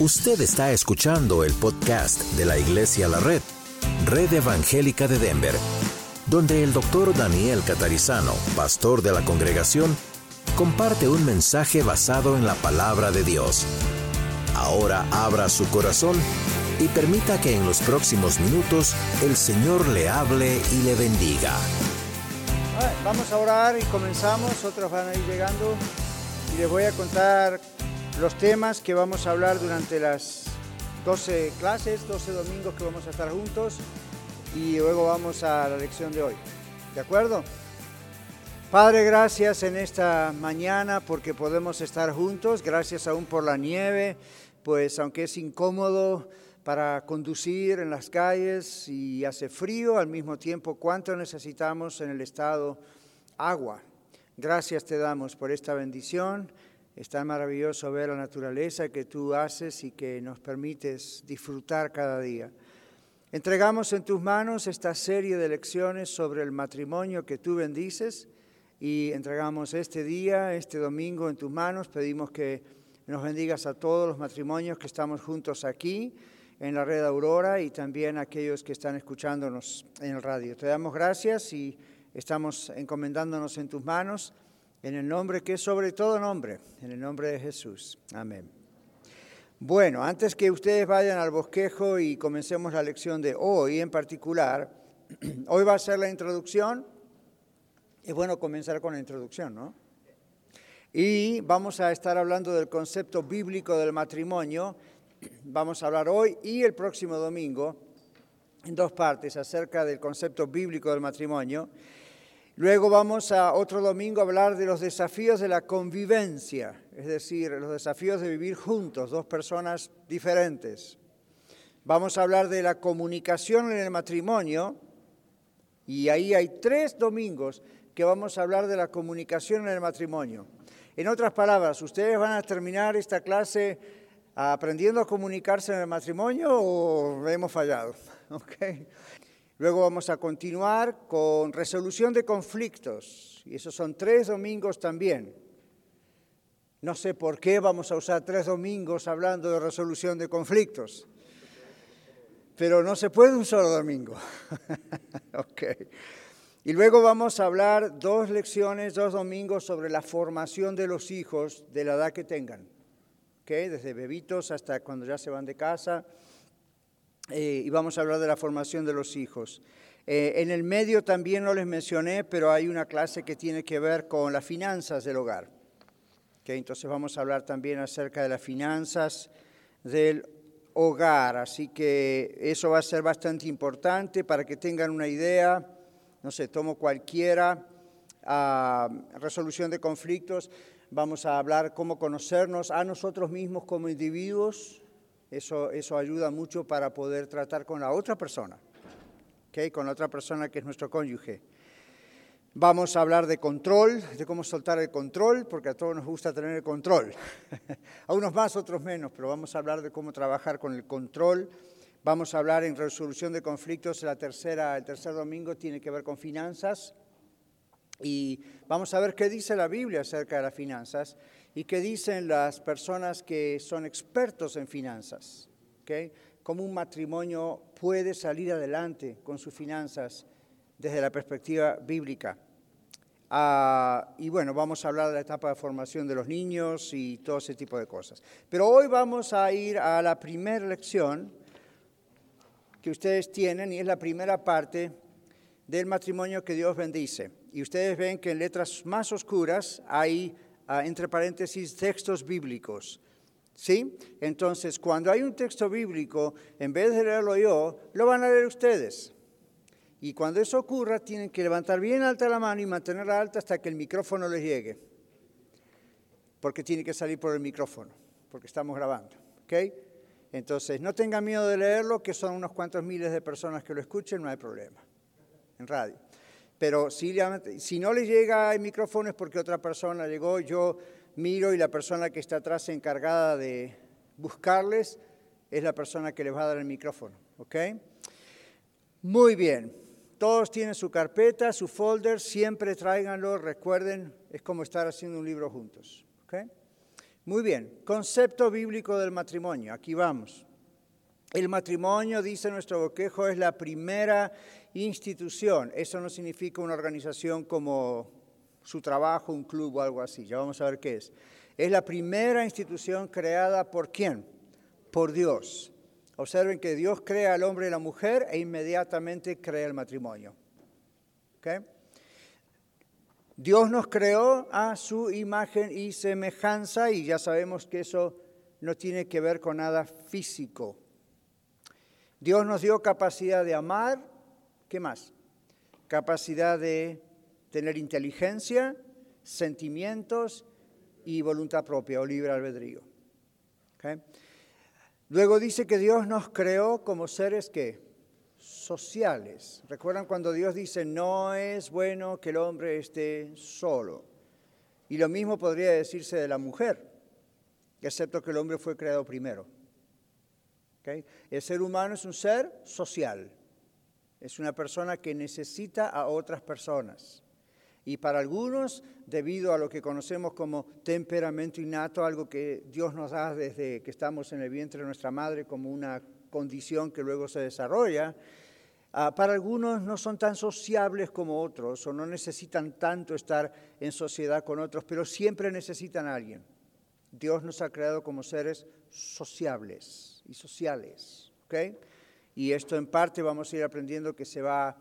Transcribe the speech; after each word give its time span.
Usted 0.00 0.40
está 0.40 0.72
escuchando 0.72 1.44
el 1.44 1.52
podcast 1.52 2.20
de 2.32 2.44
la 2.44 2.58
Iglesia 2.58 3.06
La 3.06 3.20
Red, 3.20 3.40
Red 4.06 4.32
Evangélica 4.32 5.06
de 5.06 5.20
Denver, 5.20 5.54
donde 6.26 6.64
el 6.64 6.72
doctor 6.72 7.16
Daniel 7.16 7.62
Catarizano, 7.64 8.32
pastor 8.56 9.02
de 9.02 9.12
la 9.12 9.24
congregación, 9.24 9.96
comparte 10.56 11.08
un 11.08 11.24
mensaje 11.24 11.84
basado 11.84 12.36
en 12.36 12.44
la 12.44 12.54
palabra 12.54 13.12
de 13.12 13.22
Dios. 13.22 13.66
Ahora 14.56 15.06
abra 15.12 15.48
su 15.48 15.64
corazón 15.70 16.16
y 16.80 16.88
permita 16.88 17.40
que 17.40 17.54
en 17.54 17.64
los 17.64 17.78
próximos 17.78 18.40
minutos 18.40 18.96
el 19.22 19.36
Señor 19.36 19.86
le 19.86 20.08
hable 20.08 20.60
y 20.72 20.82
le 20.82 20.96
bendiga. 20.96 21.52
Vamos 23.04 23.30
a 23.30 23.38
orar 23.38 23.78
y 23.78 23.84
comenzamos, 23.84 24.64
otros 24.64 24.90
van 24.90 25.10
a 25.10 25.14
ir 25.14 25.24
llegando 25.24 25.76
y 26.52 26.58
les 26.58 26.68
voy 26.68 26.82
a 26.82 26.90
contar 26.90 27.60
los 28.20 28.36
temas 28.38 28.80
que 28.80 28.94
vamos 28.94 29.26
a 29.26 29.32
hablar 29.32 29.58
durante 29.58 29.98
las 29.98 30.44
12 31.04 31.52
clases, 31.58 32.06
12 32.06 32.32
domingos 32.32 32.74
que 32.74 32.84
vamos 32.84 33.06
a 33.06 33.10
estar 33.10 33.28
juntos 33.30 33.78
y 34.54 34.78
luego 34.78 35.06
vamos 35.06 35.42
a 35.42 35.68
la 35.68 35.76
lección 35.76 36.12
de 36.12 36.22
hoy. 36.22 36.34
¿De 36.94 37.00
acuerdo? 37.00 37.42
Padre, 38.70 39.04
gracias 39.04 39.64
en 39.64 39.76
esta 39.76 40.32
mañana 40.38 41.00
porque 41.00 41.34
podemos 41.34 41.80
estar 41.80 42.12
juntos, 42.12 42.62
gracias 42.62 43.08
aún 43.08 43.24
por 43.24 43.42
la 43.42 43.56
nieve, 43.56 44.16
pues 44.62 44.98
aunque 45.00 45.24
es 45.24 45.36
incómodo 45.36 46.28
para 46.62 47.04
conducir 47.06 47.80
en 47.80 47.90
las 47.90 48.10
calles 48.10 48.88
y 48.88 49.24
hace 49.24 49.48
frío, 49.48 49.98
al 49.98 50.06
mismo 50.06 50.38
tiempo 50.38 50.76
cuánto 50.76 51.16
necesitamos 51.16 52.00
en 52.00 52.10
el 52.10 52.20
estado 52.20 52.78
agua. 53.36 53.82
Gracias 54.36 54.84
te 54.84 54.98
damos 54.98 55.36
por 55.36 55.50
esta 55.50 55.74
bendición 55.74 56.50
es 56.96 57.08
tan 57.08 57.26
maravilloso 57.26 57.90
ver 57.90 58.10
la 58.10 58.16
naturaleza 58.16 58.88
que 58.88 59.04
tú 59.04 59.34
haces 59.34 59.82
y 59.82 59.90
que 59.90 60.20
nos 60.20 60.38
permites 60.38 61.24
disfrutar 61.26 61.90
cada 61.90 62.20
día. 62.20 62.52
Entregamos 63.32 63.92
en 63.92 64.04
tus 64.04 64.22
manos 64.22 64.68
esta 64.68 64.94
serie 64.94 65.36
de 65.36 65.48
lecciones 65.48 66.08
sobre 66.08 66.42
el 66.42 66.52
matrimonio 66.52 67.26
que 67.26 67.38
tú 67.38 67.56
bendices 67.56 68.28
y 68.78 69.10
entregamos 69.12 69.74
este 69.74 70.04
día, 70.04 70.54
este 70.54 70.78
domingo 70.78 71.28
en 71.28 71.36
tus 71.36 71.50
manos. 71.50 71.88
Pedimos 71.88 72.30
que 72.30 72.62
nos 73.08 73.24
bendigas 73.24 73.66
a 73.66 73.74
todos 73.74 74.06
los 74.06 74.18
matrimonios 74.18 74.78
que 74.78 74.86
estamos 74.86 75.20
juntos 75.20 75.64
aquí 75.64 76.14
en 76.60 76.76
la 76.76 76.84
red 76.84 77.04
Aurora 77.04 77.60
y 77.60 77.70
también 77.70 78.18
a 78.18 78.20
aquellos 78.20 78.62
que 78.62 78.70
están 78.70 78.94
escuchándonos 78.94 79.84
en 80.00 80.14
el 80.14 80.22
radio. 80.22 80.56
Te 80.56 80.66
damos 80.66 80.94
gracias 80.94 81.52
y 81.52 81.76
estamos 82.14 82.70
encomendándonos 82.70 83.58
en 83.58 83.68
tus 83.68 83.84
manos 83.84 84.32
en 84.84 84.94
el 84.96 85.08
nombre 85.08 85.42
que 85.42 85.54
es 85.54 85.62
sobre 85.62 85.92
todo 85.92 86.20
nombre, 86.20 86.60
en 86.82 86.90
el 86.90 87.00
nombre 87.00 87.32
de 87.32 87.40
Jesús. 87.40 87.98
Amén. 88.12 88.46
Bueno, 89.58 90.04
antes 90.04 90.36
que 90.36 90.50
ustedes 90.50 90.86
vayan 90.86 91.18
al 91.18 91.30
bosquejo 91.30 91.98
y 91.98 92.18
comencemos 92.18 92.74
la 92.74 92.82
lección 92.82 93.22
de 93.22 93.34
hoy 93.34 93.80
en 93.80 93.88
particular, 93.88 94.70
hoy 95.48 95.64
va 95.64 95.72
a 95.72 95.78
ser 95.78 95.98
la 95.98 96.10
introducción. 96.10 96.86
Es 98.02 98.12
bueno 98.12 98.38
comenzar 98.38 98.82
con 98.82 98.92
la 98.92 98.98
introducción, 98.98 99.54
¿no? 99.54 99.74
Y 100.92 101.40
vamos 101.40 101.80
a 101.80 101.90
estar 101.90 102.18
hablando 102.18 102.52
del 102.52 102.68
concepto 102.68 103.22
bíblico 103.22 103.78
del 103.78 103.94
matrimonio. 103.94 104.76
Vamos 105.44 105.82
a 105.82 105.86
hablar 105.86 106.10
hoy 106.10 106.36
y 106.42 106.62
el 106.62 106.74
próximo 106.74 107.16
domingo 107.16 107.74
en 108.66 108.74
dos 108.74 108.92
partes 108.92 109.34
acerca 109.38 109.82
del 109.86 109.98
concepto 109.98 110.46
bíblico 110.46 110.90
del 110.90 111.00
matrimonio. 111.00 111.70
Luego 112.56 112.88
vamos 112.88 113.32
a 113.32 113.52
otro 113.52 113.80
domingo 113.80 114.20
a 114.20 114.24
hablar 114.24 114.56
de 114.56 114.64
los 114.64 114.78
desafíos 114.78 115.40
de 115.40 115.48
la 115.48 115.62
convivencia, 115.62 116.84
es 116.96 117.04
decir, 117.04 117.50
los 117.50 117.72
desafíos 117.72 118.20
de 118.20 118.30
vivir 118.30 118.54
juntos, 118.54 119.10
dos 119.10 119.26
personas 119.26 119.90
diferentes. 120.08 120.96
Vamos 121.82 122.16
a 122.16 122.22
hablar 122.22 122.48
de 122.48 122.62
la 122.62 122.76
comunicación 122.76 123.72
en 123.72 123.78
el 123.78 123.90
matrimonio 123.90 124.76
y 125.84 126.08
ahí 126.10 126.32
hay 126.32 126.60
tres 126.60 126.96
domingos 126.96 127.60
que 127.92 128.04
vamos 128.04 128.38
a 128.38 128.42
hablar 128.42 128.68
de 128.68 128.76
la 128.76 128.86
comunicación 128.86 129.62
en 129.62 129.74
el 129.74 129.80
matrimonio. 129.80 130.46
En 130.96 131.08
otras 131.08 131.32
palabras, 131.32 131.82
¿ustedes 131.82 132.16
van 132.16 132.34
a 132.34 132.42
terminar 132.42 132.94
esta 132.94 133.20
clase 133.20 133.80
aprendiendo 134.36 135.00
a 135.00 135.06
comunicarse 135.08 135.72
en 135.72 135.80
el 135.80 135.86
matrimonio 135.88 136.50
o 136.52 137.28
hemos 137.28 137.50
fallado? 137.50 137.94
Okay. 138.30 138.88
Luego 139.58 139.82
vamos 139.82 140.10
a 140.10 140.16
continuar 140.16 141.06
con 141.06 141.52
resolución 141.52 142.12
de 142.12 142.24
conflictos, 142.24 143.40
y 143.44 143.54
esos 143.54 143.72
son 143.74 143.94
tres 143.94 144.26
domingos 144.26 144.80
también. 144.80 145.32
No 146.80 146.94
sé 146.96 147.14
por 147.14 147.38
qué 147.38 147.60
vamos 147.60 147.92
a 147.92 147.96
usar 147.96 148.24
tres 148.24 148.46
domingos 148.46 149.06
hablando 149.06 149.50
de 149.50 149.60
resolución 149.60 150.18
de 150.18 150.28
conflictos, 150.28 151.06
pero 152.56 152.82
no 152.82 152.96
se 152.96 153.10
puede 153.10 153.36
un 153.36 153.44
solo 153.44 153.68
domingo. 153.68 154.14
okay. 155.38 155.88
Y 156.64 156.72
luego 156.72 157.00
vamos 157.00 157.38
a 157.38 157.46
hablar 157.46 157.98
dos 158.00 158.30
lecciones, 158.30 158.94
dos 158.94 159.12
domingos 159.12 159.64
sobre 159.64 159.88
la 159.88 160.02
formación 160.02 160.74
de 160.74 160.88
los 160.88 161.12
hijos 161.12 161.64
de 161.72 161.84
la 161.84 161.94
edad 161.94 162.12
que 162.12 162.24
tengan, 162.24 162.68
okay? 163.42 163.68
desde 163.68 163.94
bebitos 163.94 164.50
hasta 164.50 164.80
cuando 164.80 165.06
ya 165.06 165.16
se 165.16 165.30
van 165.30 165.46
de 165.46 165.54
casa 165.54 166.04
eh, 167.30 167.62
y 167.64 167.70
vamos 167.70 167.96
a 167.96 168.02
hablar 168.02 168.18
de 168.18 168.26
la 168.26 168.36
formación 168.36 168.84
de 168.84 168.92
los 168.92 169.16
hijos. 169.16 169.62
Eh, 170.06 170.34
en 170.36 170.50
el 170.50 170.62
medio 170.62 171.02
también 171.02 171.44
no 171.44 171.54
les 171.54 171.66
mencioné, 171.66 172.24
pero 172.24 172.52
hay 172.52 172.68
una 172.68 172.84
clase 172.84 173.22
que 173.22 173.36
tiene 173.36 173.64
que 173.64 173.78
ver 173.78 174.06
con 174.08 174.32
las 174.32 174.44
finanzas 174.44 175.04
del 175.04 175.16
hogar. 175.16 175.48
Entonces 176.52 176.88
vamos 176.90 177.16
a 177.16 177.22
hablar 177.22 177.46
también 177.46 177.78
acerca 177.78 178.22
de 178.22 178.28
las 178.28 178.40
finanzas 178.40 179.30
del 179.82 180.26
hogar. 180.74 181.38
Así 181.38 181.68
que 181.68 182.36
eso 182.38 182.70
va 182.70 182.80
a 182.80 182.82
ser 182.82 183.00
bastante 183.00 183.48
importante 183.48 184.24
para 184.24 184.44
que 184.44 184.56
tengan 184.56 184.90
una 184.90 185.08
idea. 185.08 185.66
No 186.22 186.30
sé, 186.30 186.48
tomo 186.48 186.74
cualquiera. 186.74 187.66
Ah, 188.24 188.90
resolución 189.14 189.70
de 189.70 189.78
conflictos. 189.78 190.50
Vamos 190.90 191.24
a 191.24 191.38
hablar 191.38 191.72
cómo 191.72 191.98
conocernos 191.98 192.70
a 192.70 192.84
nosotros 192.84 193.30
mismos 193.30 193.64
como 193.64 193.88
individuos, 193.88 194.83
eso, 195.36 195.70
eso 195.70 195.96
ayuda 195.96 196.30
mucho 196.30 196.64
para 196.64 196.92
poder 196.92 197.26
tratar 197.26 197.64
con 197.64 197.80
la 197.80 197.92
otra 197.92 198.16
persona, 198.16 198.58
¿okay? 199.48 199.70
con 199.70 199.86
la 199.86 199.92
otra 199.92 200.08
persona 200.08 200.48
que 200.48 200.60
es 200.60 200.64
nuestro 200.64 200.88
cónyuge. 200.88 201.42
Vamos 202.56 202.96
a 202.96 203.00
hablar 203.00 203.26
de 203.26 203.38
control, 203.38 204.00
de 204.16 204.24
cómo 204.24 204.44
soltar 204.44 204.78
el 204.78 204.88
control, 204.88 205.44
porque 205.46 205.70
a 205.70 205.74
todos 205.74 205.96
nos 205.96 206.04
gusta 206.04 206.32
tener 206.32 206.50
el 206.52 206.62
control. 206.62 207.12
a 208.06 208.14
unos 208.14 208.32
más, 208.32 208.54
otros 208.54 208.80
menos, 208.80 209.10
pero 209.10 209.26
vamos 209.26 209.56
a 209.56 209.58
hablar 209.58 209.82
de 209.82 209.90
cómo 209.90 210.12
trabajar 210.12 210.60
con 210.60 210.72
el 210.72 210.86
control. 210.86 211.50
Vamos 212.04 212.32
a 212.32 212.38
hablar 212.38 212.62
en 212.62 212.76
resolución 212.76 213.32
de 213.32 213.42
conflictos. 213.42 214.04
La 214.04 214.14
tercera, 214.14 214.76
el 214.76 214.84
tercer 214.84 215.14
domingo 215.14 215.56
tiene 215.56 215.80
que 215.80 215.90
ver 215.90 216.04
con 216.04 216.16
finanzas. 216.16 216.94
Y 218.00 218.40
vamos 218.68 218.94
a 218.94 219.00
ver 219.00 219.16
qué 219.16 219.28
dice 219.28 219.56
la 219.56 219.66
Biblia 219.66 220.02
acerca 220.02 220.36
de 220.36 220.42
las 220.42 220.54
finanzas 220.54 221.16
y 221.54 221.64
qué 221.64 221.80
dicen 221.80 222.26
las 222.28 222.60
personas 222.60 223.22
que 223.22 223.58
son 223.60 223.86
expertos 223.86 224.56
en 224.56 224.66
finanzas. 224.66 225.48
¿okay? 225.82 226.12
Cómo 226.42 226.64
un 226.64 226.74
matrimonio 226.74 227.62
puede 227.78 228.12
salir 228.14 228.52
adelante 228.52 229.18
con 229.22 229.38
sus 229.38 229.54
finanzas 229.54 230.26
desde 230.78 231.00
la 231.00 231.10
perspectiva 231.10 231.76
bíblica. 231.76 232.36
Ah, 233.30 234.14
y 234.18 234.28
bueno, 234.28 234.52
vamos 234.52 234.84
a 234.84 234.88
hablar 234.88 235.08
de 235.08 235.14
la 235.14 235.20
etapa 235.20 235.48
de 235.48 235.54
formación 235.54 236.06
de 236.06 236.14
los 236.14 236.28
niños 236.28 236.92
y 236.92 237.18
todo 237.18 237.38
ese 237.38 237.54
tipo 237.54 237.78
de 237.78 237.86
cosas. 237.86 238.22
Pero 238.48 238.68
hoy 238.68 238.86
vamos 238.86 239.32
a 239.32 239.50
ir 239.52 239.78
a 239.78 240.02
la 240.02 240.18
primera 240.18 240.66
lección 240.66 241.32
que 242.82 242.90
ustedes 242.90 243.32
tienen 243.32 243.72
y 243.72 243.78
es 243.78 243.86
la 243.86 243.98
primera 243.98 244.44
parte 244.44 244.92
del 245.66 245.86
matrimonio 245.86 246.44
que 246.44 246.54
Dios 246.54 246.76
bendice. 246.76 247.30
Y 247.52 247.62
ustedes 247.62 247.96
ven 247.96 248.18
que 248.18 248.32
en 248.32 248.40
letras 248.40 248.84
más 248.84 249.10
oscuras 249.12 249.82
hay 249.86 250.34
entre 250.68 251.08
paréntesis, 251.08 251.76
textos 251.76 252.24
bíblicos. 252.24 253.00
¿Sí? 253.54 253.96
Entonces, 254.20 254.78
cuando 254.78 255.12
hay 255.12 255.22
un 255.22 255.34
texto 255.36 255.70
bíblico, 255.70 256.34
en 256.58 256.72
vez 256.72 256.92
de 256.92 257.04
leerlo 257.04 257.36
yo, 257.36 257.78
lo 257.92 258.06
van 258.06 258.24
a 258.24 258.28
leer 258.28 258.46
ustedes. 258.46 259.12
Y 260.00 260.12
cuando 260.12 260.40
eso 260.40 260.58
ocurra, 260.58 260.98
tienen 260.98 261.30
que 261.30 261.42
levantar 261.42 261.78
bien 261.78 262.02
alta 262.02 262.28
la 262.28 262.40
mano 262.40 262.60
y 262.60 262.66
mantenerla 262.66 263.20
alta 263.20 263.38
hasta 263.38 263.58
que 263.58 263.68
el 263.68 263.76
micrófono 263.76 264.28
les 264.28 264.42
llegue. 264.42 264.78
Porque 266.40 266.64
tiene 266.64 266.82
que 266.82 266.92
salir 266.92 267.18
por 267.18 267.32
el 267.32 267.40
micrófono, 267.40 267.94
porque 268.30 268.48
estamos 268.48 268.76
grabando. 268.76 269.16
¿Ok? 269.44 269.52
Entonces, 270.32 270.80
no 270.80 270.92
tengan 270.92 271.24
miedo 271.24 271.46
de 271.46 271.56
leerlo, 271.56 272.02
que 272.02 272.12
son 272.12 272.34
unos 272.34 272.52
cuantos 272.52 272.82
miles 272.82 273.12
de 273.12 273.20
personas 273.20 273.62
que 273.62 273.72
lo 273.72 273.80
escuchen, 273.80 274.20
no 274.20 274.28
hay 274.28 274.36
problema. 274.36 274.82
En 275.60 275.66
radio 275.68 276.03
pero 276.66 276.90
si, 276.90 277.14
si 277.58 277.78
no 277.78 277.92
le 277.92 278.06
llega 278.06 278.54
el 278.54 278.60
micrófono 278.60 279.10
es 279.10 279.14
porque 279.14 279.38
otra 279.38 279.58
persona 279.58 280.06
llegó, 280.06 280.40
yo 280.40 280.78
miro 281.16 281.52
y 281.52 281.58
la 281.58 281.68
persona 281.68 282.08
que 282.08 282.20
está 282.20 282.36
atrás 282.36 282.70
encargada 282.70 283.36
de 283.36 283.76
buscarles 284.16 284.98
es 285.50 285.62
la 285.62 285.74
persona 285.74 286.14
que 286.14 286.24
les 286.24 286.34
va 286.34 286.44
a 286.44 286.46
dar 286.46 286.56
el 286.56 286.64
micrófono, 286.64 287.18
¿ok? 287.36 287.56
Muy 289.02 289.36
bien, 289.36 289.76
todos 290.16 290.50
tienen 290.50 290.74
su 290.74 290.90
carpeta, 290.90 291.52
su 291.52 291.68
folder, 291.68 292.18
siempre 292.18 292.74
tráiganlo, 292.74 293.36
recuerden, 293.36 294.14
es 294.30 294.40
como 294.40 294.62
estar 294.62 294.86
haciendo 294.86 295.18
un 295.18 295.26
libro 295.26 295.50
juntos, 295.50 296.06
¿ok? 296.24 296.50
Muy 297.26 297.42
bien, 297.42 297.82
concepto 297.84 298.50
bíblico 298.50 298.98
del 298.98 299.10
matrimonio, 299.10 299.74
aquí 299.74 299.92
vamos. 299.92 300.46
El 301.34 301.48
matrimonio, 301.50 302.22
dice 302.22 302.50
nuestro 302.50 302.78
boquejo, 302.78 303.28
es 303.28 303.36
la 303.36 303.52
primera 303.52 304.32
institución. 304.74 305.72
Eso 305.74 306.00
no 306.00 306.10
significa 306.10 306.60
una 306.60 306.74
organización 306.74 307.44
como 307.44 308.10
su 308.62 308.80
trabajo, 308.80 309.32
un 309.32 309.44
club 309.44 309.76
o 309.76 309.80
algo 309.80 310.02
así. 310.02 310.26
Ya 310.26 310.38
vamos 310.38 310.60
a 310.60 310.66
ver 310.66 310.80
qué 310.80 310.96
es. 310.96 311.12
Es 311.56 311.70
la 311.70 311.84
primera 311.84 312.44
institución 312.44 313.08
creada 313.08 313.70
por 313.70 313.90
quién? 313.90 314.26
Por 314.90 315.12
Dios. 315.12 315.72
Observen 316.16 316.58
que 316.58 316.74
Dios 316.74 317.00
crea 317.00 317.34
al 317.34 317.42
hombre 317.42 317.68
y 317.68 317.70
la 317.70 317.78
mujer 317.78 318.26
e 318.30 318.38
inmediatamente 318.38 319.40
crea 319.40 319.66
el 319.66 319.74
matrimonio. 319.74 320.34
Dios 323.36 323.68
nos 323.68 323.88
creó 323.88 324.48
a 324.50 324.76
su 324.76 325.10
imagen 325.10 325.70
y 325.72 325.92
semejanza 325.92 326.90
y 326.90 327.04
ya 327.04 327.18
sabemos 327.18 327.66
que 327.66 327.80
eso 327.80 328.16
no 328.60 328.76
tiene 328.76 329.06
que 329.08 329.20
ver 329.20 329.40
con 329.40 329.58
nada 329.58 329.84
físico. 329.84 330.78
Dios 332.20 332.46
nos 332.46 332.62
dio 332.62 332.80
capacidad 332.80 333.44
de 333.44 333.54
amar, 333.54 334.13
¿qué 334.74 334.80
más? 334.80 335.12
Capacidad 335.86 336.58
de 336.58 337.00
tener 337.50 337.78
inteligencia, 337.78 338.74
sentimientos 339.22 340.44
y 341.04 341.22
voluntad 341.22 341.64
propia 341.64 342.00
o 342.00 342.04
libre 342.04 342.32
albedrío. 342.32 342.82
Luego 345.10 345.38
dice 345.38 345.64
que 345.64 345.78
Dios 345.78 346.08
nos 346.08 346.30
creó 346.30 346.82
como 346.82 347.06
seres 347.06 347.50
que 347.50 347.84
sociales. 348.36 349.62
¿Recuerdan 349.68 350.06
cuando 350.06 350.32
Dios 350.32 350.56
dice, 350.56 350.84
no 350.84 351.34
es 351.34 351.70
bueno 351.70 352.20
que 352.20 352.30
el 352.30 352.38
hombre 352.38 352.78
esté 352.78 353.30
solo? 353.36 354.04
Y 354.88 354.98
lo 354.98 355.08
mismo 355.08 355.38
podría 355.38 355.70
decirse 355.70 356.16
de 356.16 356.26
la 356.26 356.38
mujer, 356.38 356.84
excepto 357.80 358.20
que 358.20 358.32
el 358.32 358.38
hombre 358.38 358.58
fue 358.58 358.76
creado 358.76 359.04
primero. 359.04 359.46
El 361.30 361.42
ser 361.42 361.62
humano 361.62 361.94
es 361.94 362.04
un 362.04 362.12
ser 362.12 362.60
social, 362.64 363.30
es 364.24 364.38
una 364.38 364.54
persona 364.54 364.96
que 364.96 365.14
necesita 365.14 365.90
a 365.90 366.06
otras 366.06 366.40
personas. 366.40 367.22
Y 367.84 367.98
para 367.98 368.20
algunos, 368.20 368.82
debido 369.04 369.52
a 369.52 369.58
lo 369.58 369.68
que 369.68 369.82
conocemos 369.82 370.32
como 370.32 370.64
temperamento 370.82 371.60
innato, 371.60 372.02
algo 372.02 372.26
que 372.26 372.64
Dios 372.68 372.94
nos 372.94 373.10
da 373.10 373.34
desde 373.34 373.82
que 373.82 373.90
estamos 373.90 374.32
en 374.32 374.40
el 374.40 374.48
vientre 374.48 374.80
de 374.80 374.86
nuestra 374.86 375.10
madre 375.10 375.44
como 375.44 375.70
una 375.70 376.00
condición 376.30 376.90
que 376.90 377.02
luego 377.02 377.28
se 377.28 377.40
desarrolla, 377.40 378.16
ah, 378.94 379.14
para 379.14 379.34
algunos 379.34 379.82
no 379.82 379.98
son 379.98 380.16
tan 380.16 380.36
sociables 380.36 381.10
como 381.10 381.42
otros 381.42 381.86
o 381.86 381.92
no 381.92 382.06
necesitan 382.06 382.78
tanto 382.78 383.14
estar 383.14 383.52
en 383.78 383.92
sociedad 383.92 384.42
con 384.42 384.58
otros, 384.58 384.84
pero 384.84 385.04
siempre 385.04 385.52
necesitan 385.52 386.06
a 386.06 386.14
alguien. 386.14 386.42
Dios 387.12 387.42
nos 387.42 387.60
ha 387.60 387.68
creado 387.68 388.02
como 388.02 388.22
seres 388.22 388.66
sociables 388.88 390.22
y 390.24 390.32
sociales. 390.32 391.30
Y 392.34 392.52
esto 392.52 392.76
en 392.76 392.86
parte 392.86 393.22
vamos 393.22 393.52
a 393.52 393.56
ir 393.56 393.64
aprendiendo 393.64 394.14
que 394.14 394.24
se 394.24 394.42
va 394.42 394.76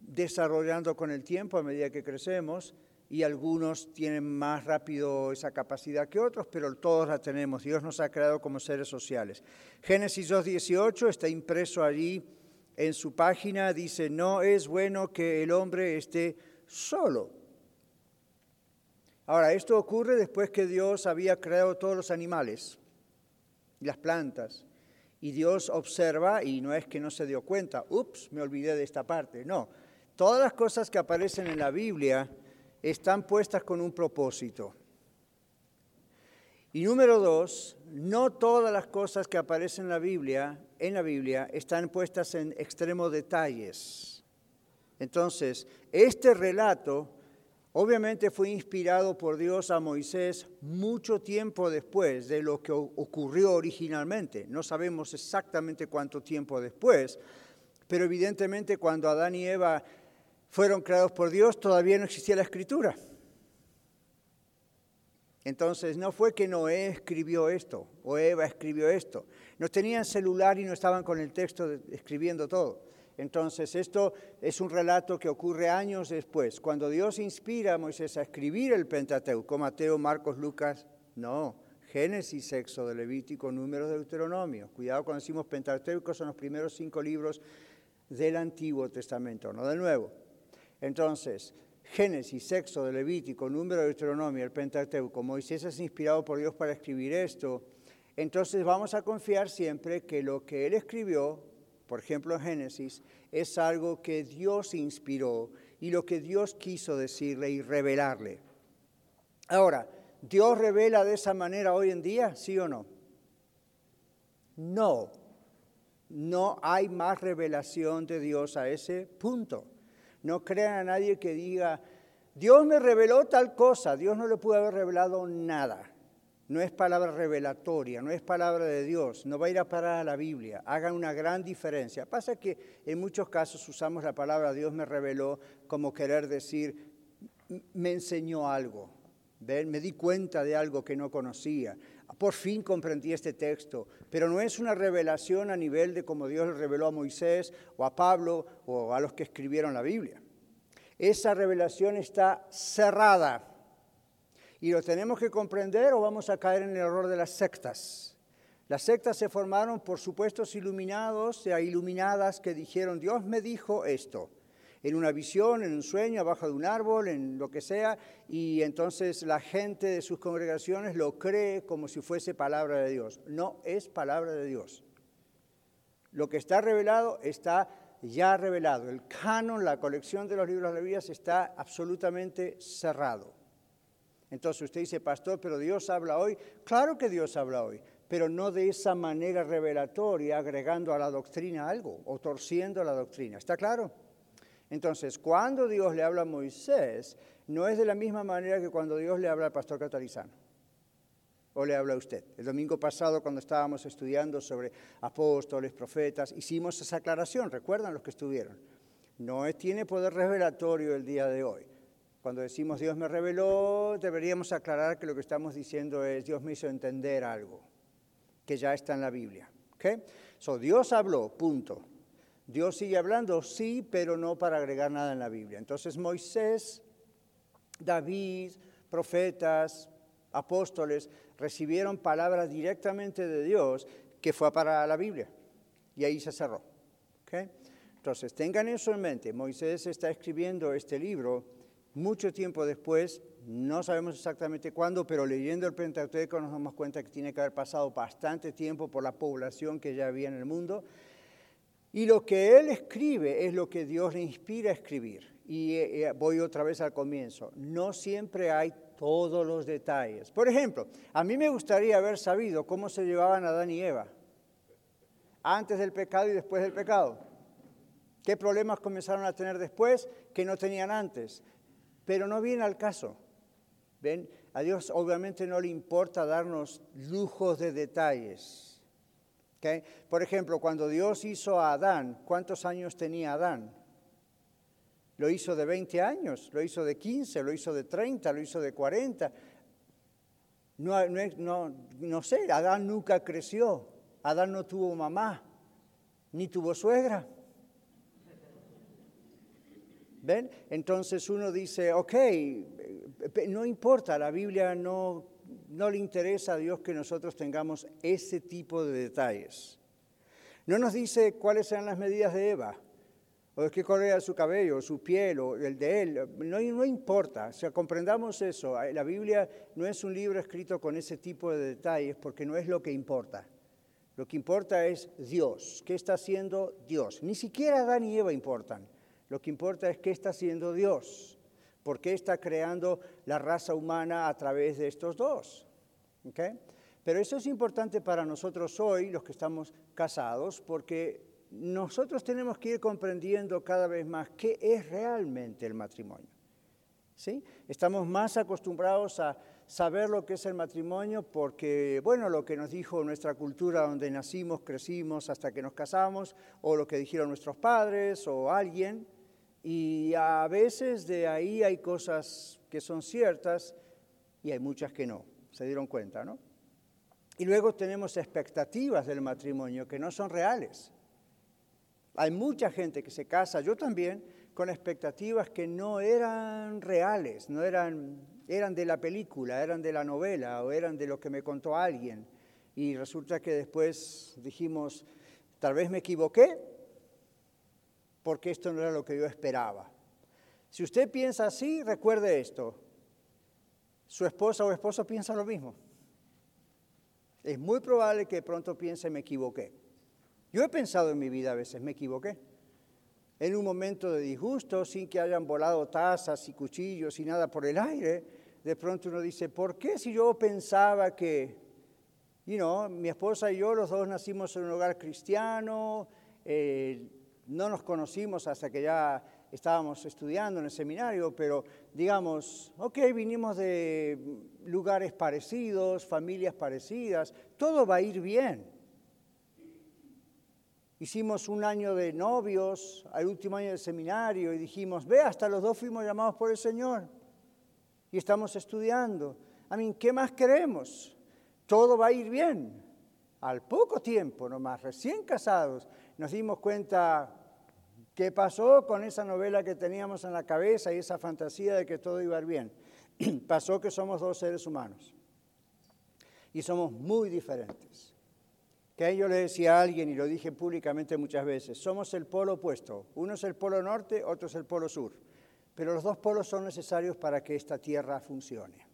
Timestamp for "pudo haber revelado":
124.38-125.28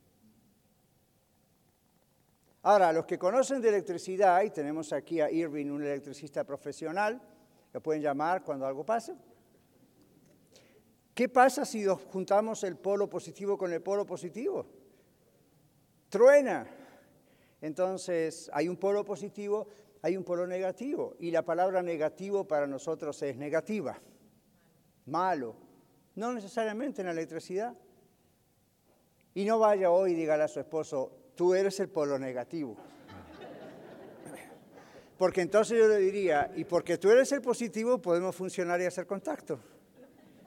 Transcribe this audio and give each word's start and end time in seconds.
Ahora, 2.62 2.92
los 2.92 3.06
que 3.06 3.18
conocen 3.18 3.60
de 3.60 3.68
electricidad, 3.68 4.42
y 4.42 4.50
tenemos 4.50 4.92
aquí 4.92 5.20
a 5.20 5.30
Irving, 5.30 5.66
un 5.70 5.82
electricista 5.82 6.44
profesional, 6.44 7.20
lo 7.72 7.80
pueden 7.80 8.02
llamar 8.02 8.42
cuando 8.42 8.66
algo 8.66 8.84
pase. 8.84 9.14
¿Qué 11.14 11.28
pasa 11.28 11.64
si 11.64 11.84
juntamos 11.84 12.62
el 12.64 12.76
polo 12.76 13.08
positivo 13.08 13.58
con 13.58 13.72
el 13.72 13.82
polo 13.82 14.06
positivo? 14.06 14.66
Truena. 16.08 16.66
Entonces, 17.60 18.50
hay 18.52 18.68
un 18.68 18.76
polo 18.76 19.04
positivo, 19.04 19.68
hay 20.02 20.16
un 20.16 20.24
polo 20.24 20.46
negativo 20.46 21.16
y 21.18 21.30
la 21.30 21.42
palabra 21.42 21.82
negativo 21.82 22.46
para 22.46 22.66
nosotros 22.66 23.20
es 23.22 23.36
negativa, 23.36 23.98
malo, 25.06 25.56
no 26.14 26.32
necesariamente 26.32 27.02
en 27.02 27.06
la 27.06 27.12
electricidad. 27.12 27.76
Y 29.34 29.44
no 29.44 29.58
vaya 29.58 29.90
hoy 29.90 30.12
y 30.12 30.14
dígale 30.14 30.44
a 30.44 30.48
su 30.48 30.60
esposo, 30.60 31.12
tú 31.38 31.54
eres 31.54 31.78
el 31.78 31.88
polo 31.88 32.18
negativo. 32.18 32.76
Porque 35.16 35.40
entonces 35.40 35.78
yo 35.78 35.86
le 35.86 35.98
diría, 35.98 36.50
y 36.56 36.64
porque 36.64 36.98
tú 36.98 37.10
eres 37.10 37.30
el 37.30 37.40
positivo, 37.40 38.02
podemos 38.02 38.34
funcionar 38.34 38.80
y 38.80 38.86
hacer 38.86 39.06
contacto. 39.06 39.60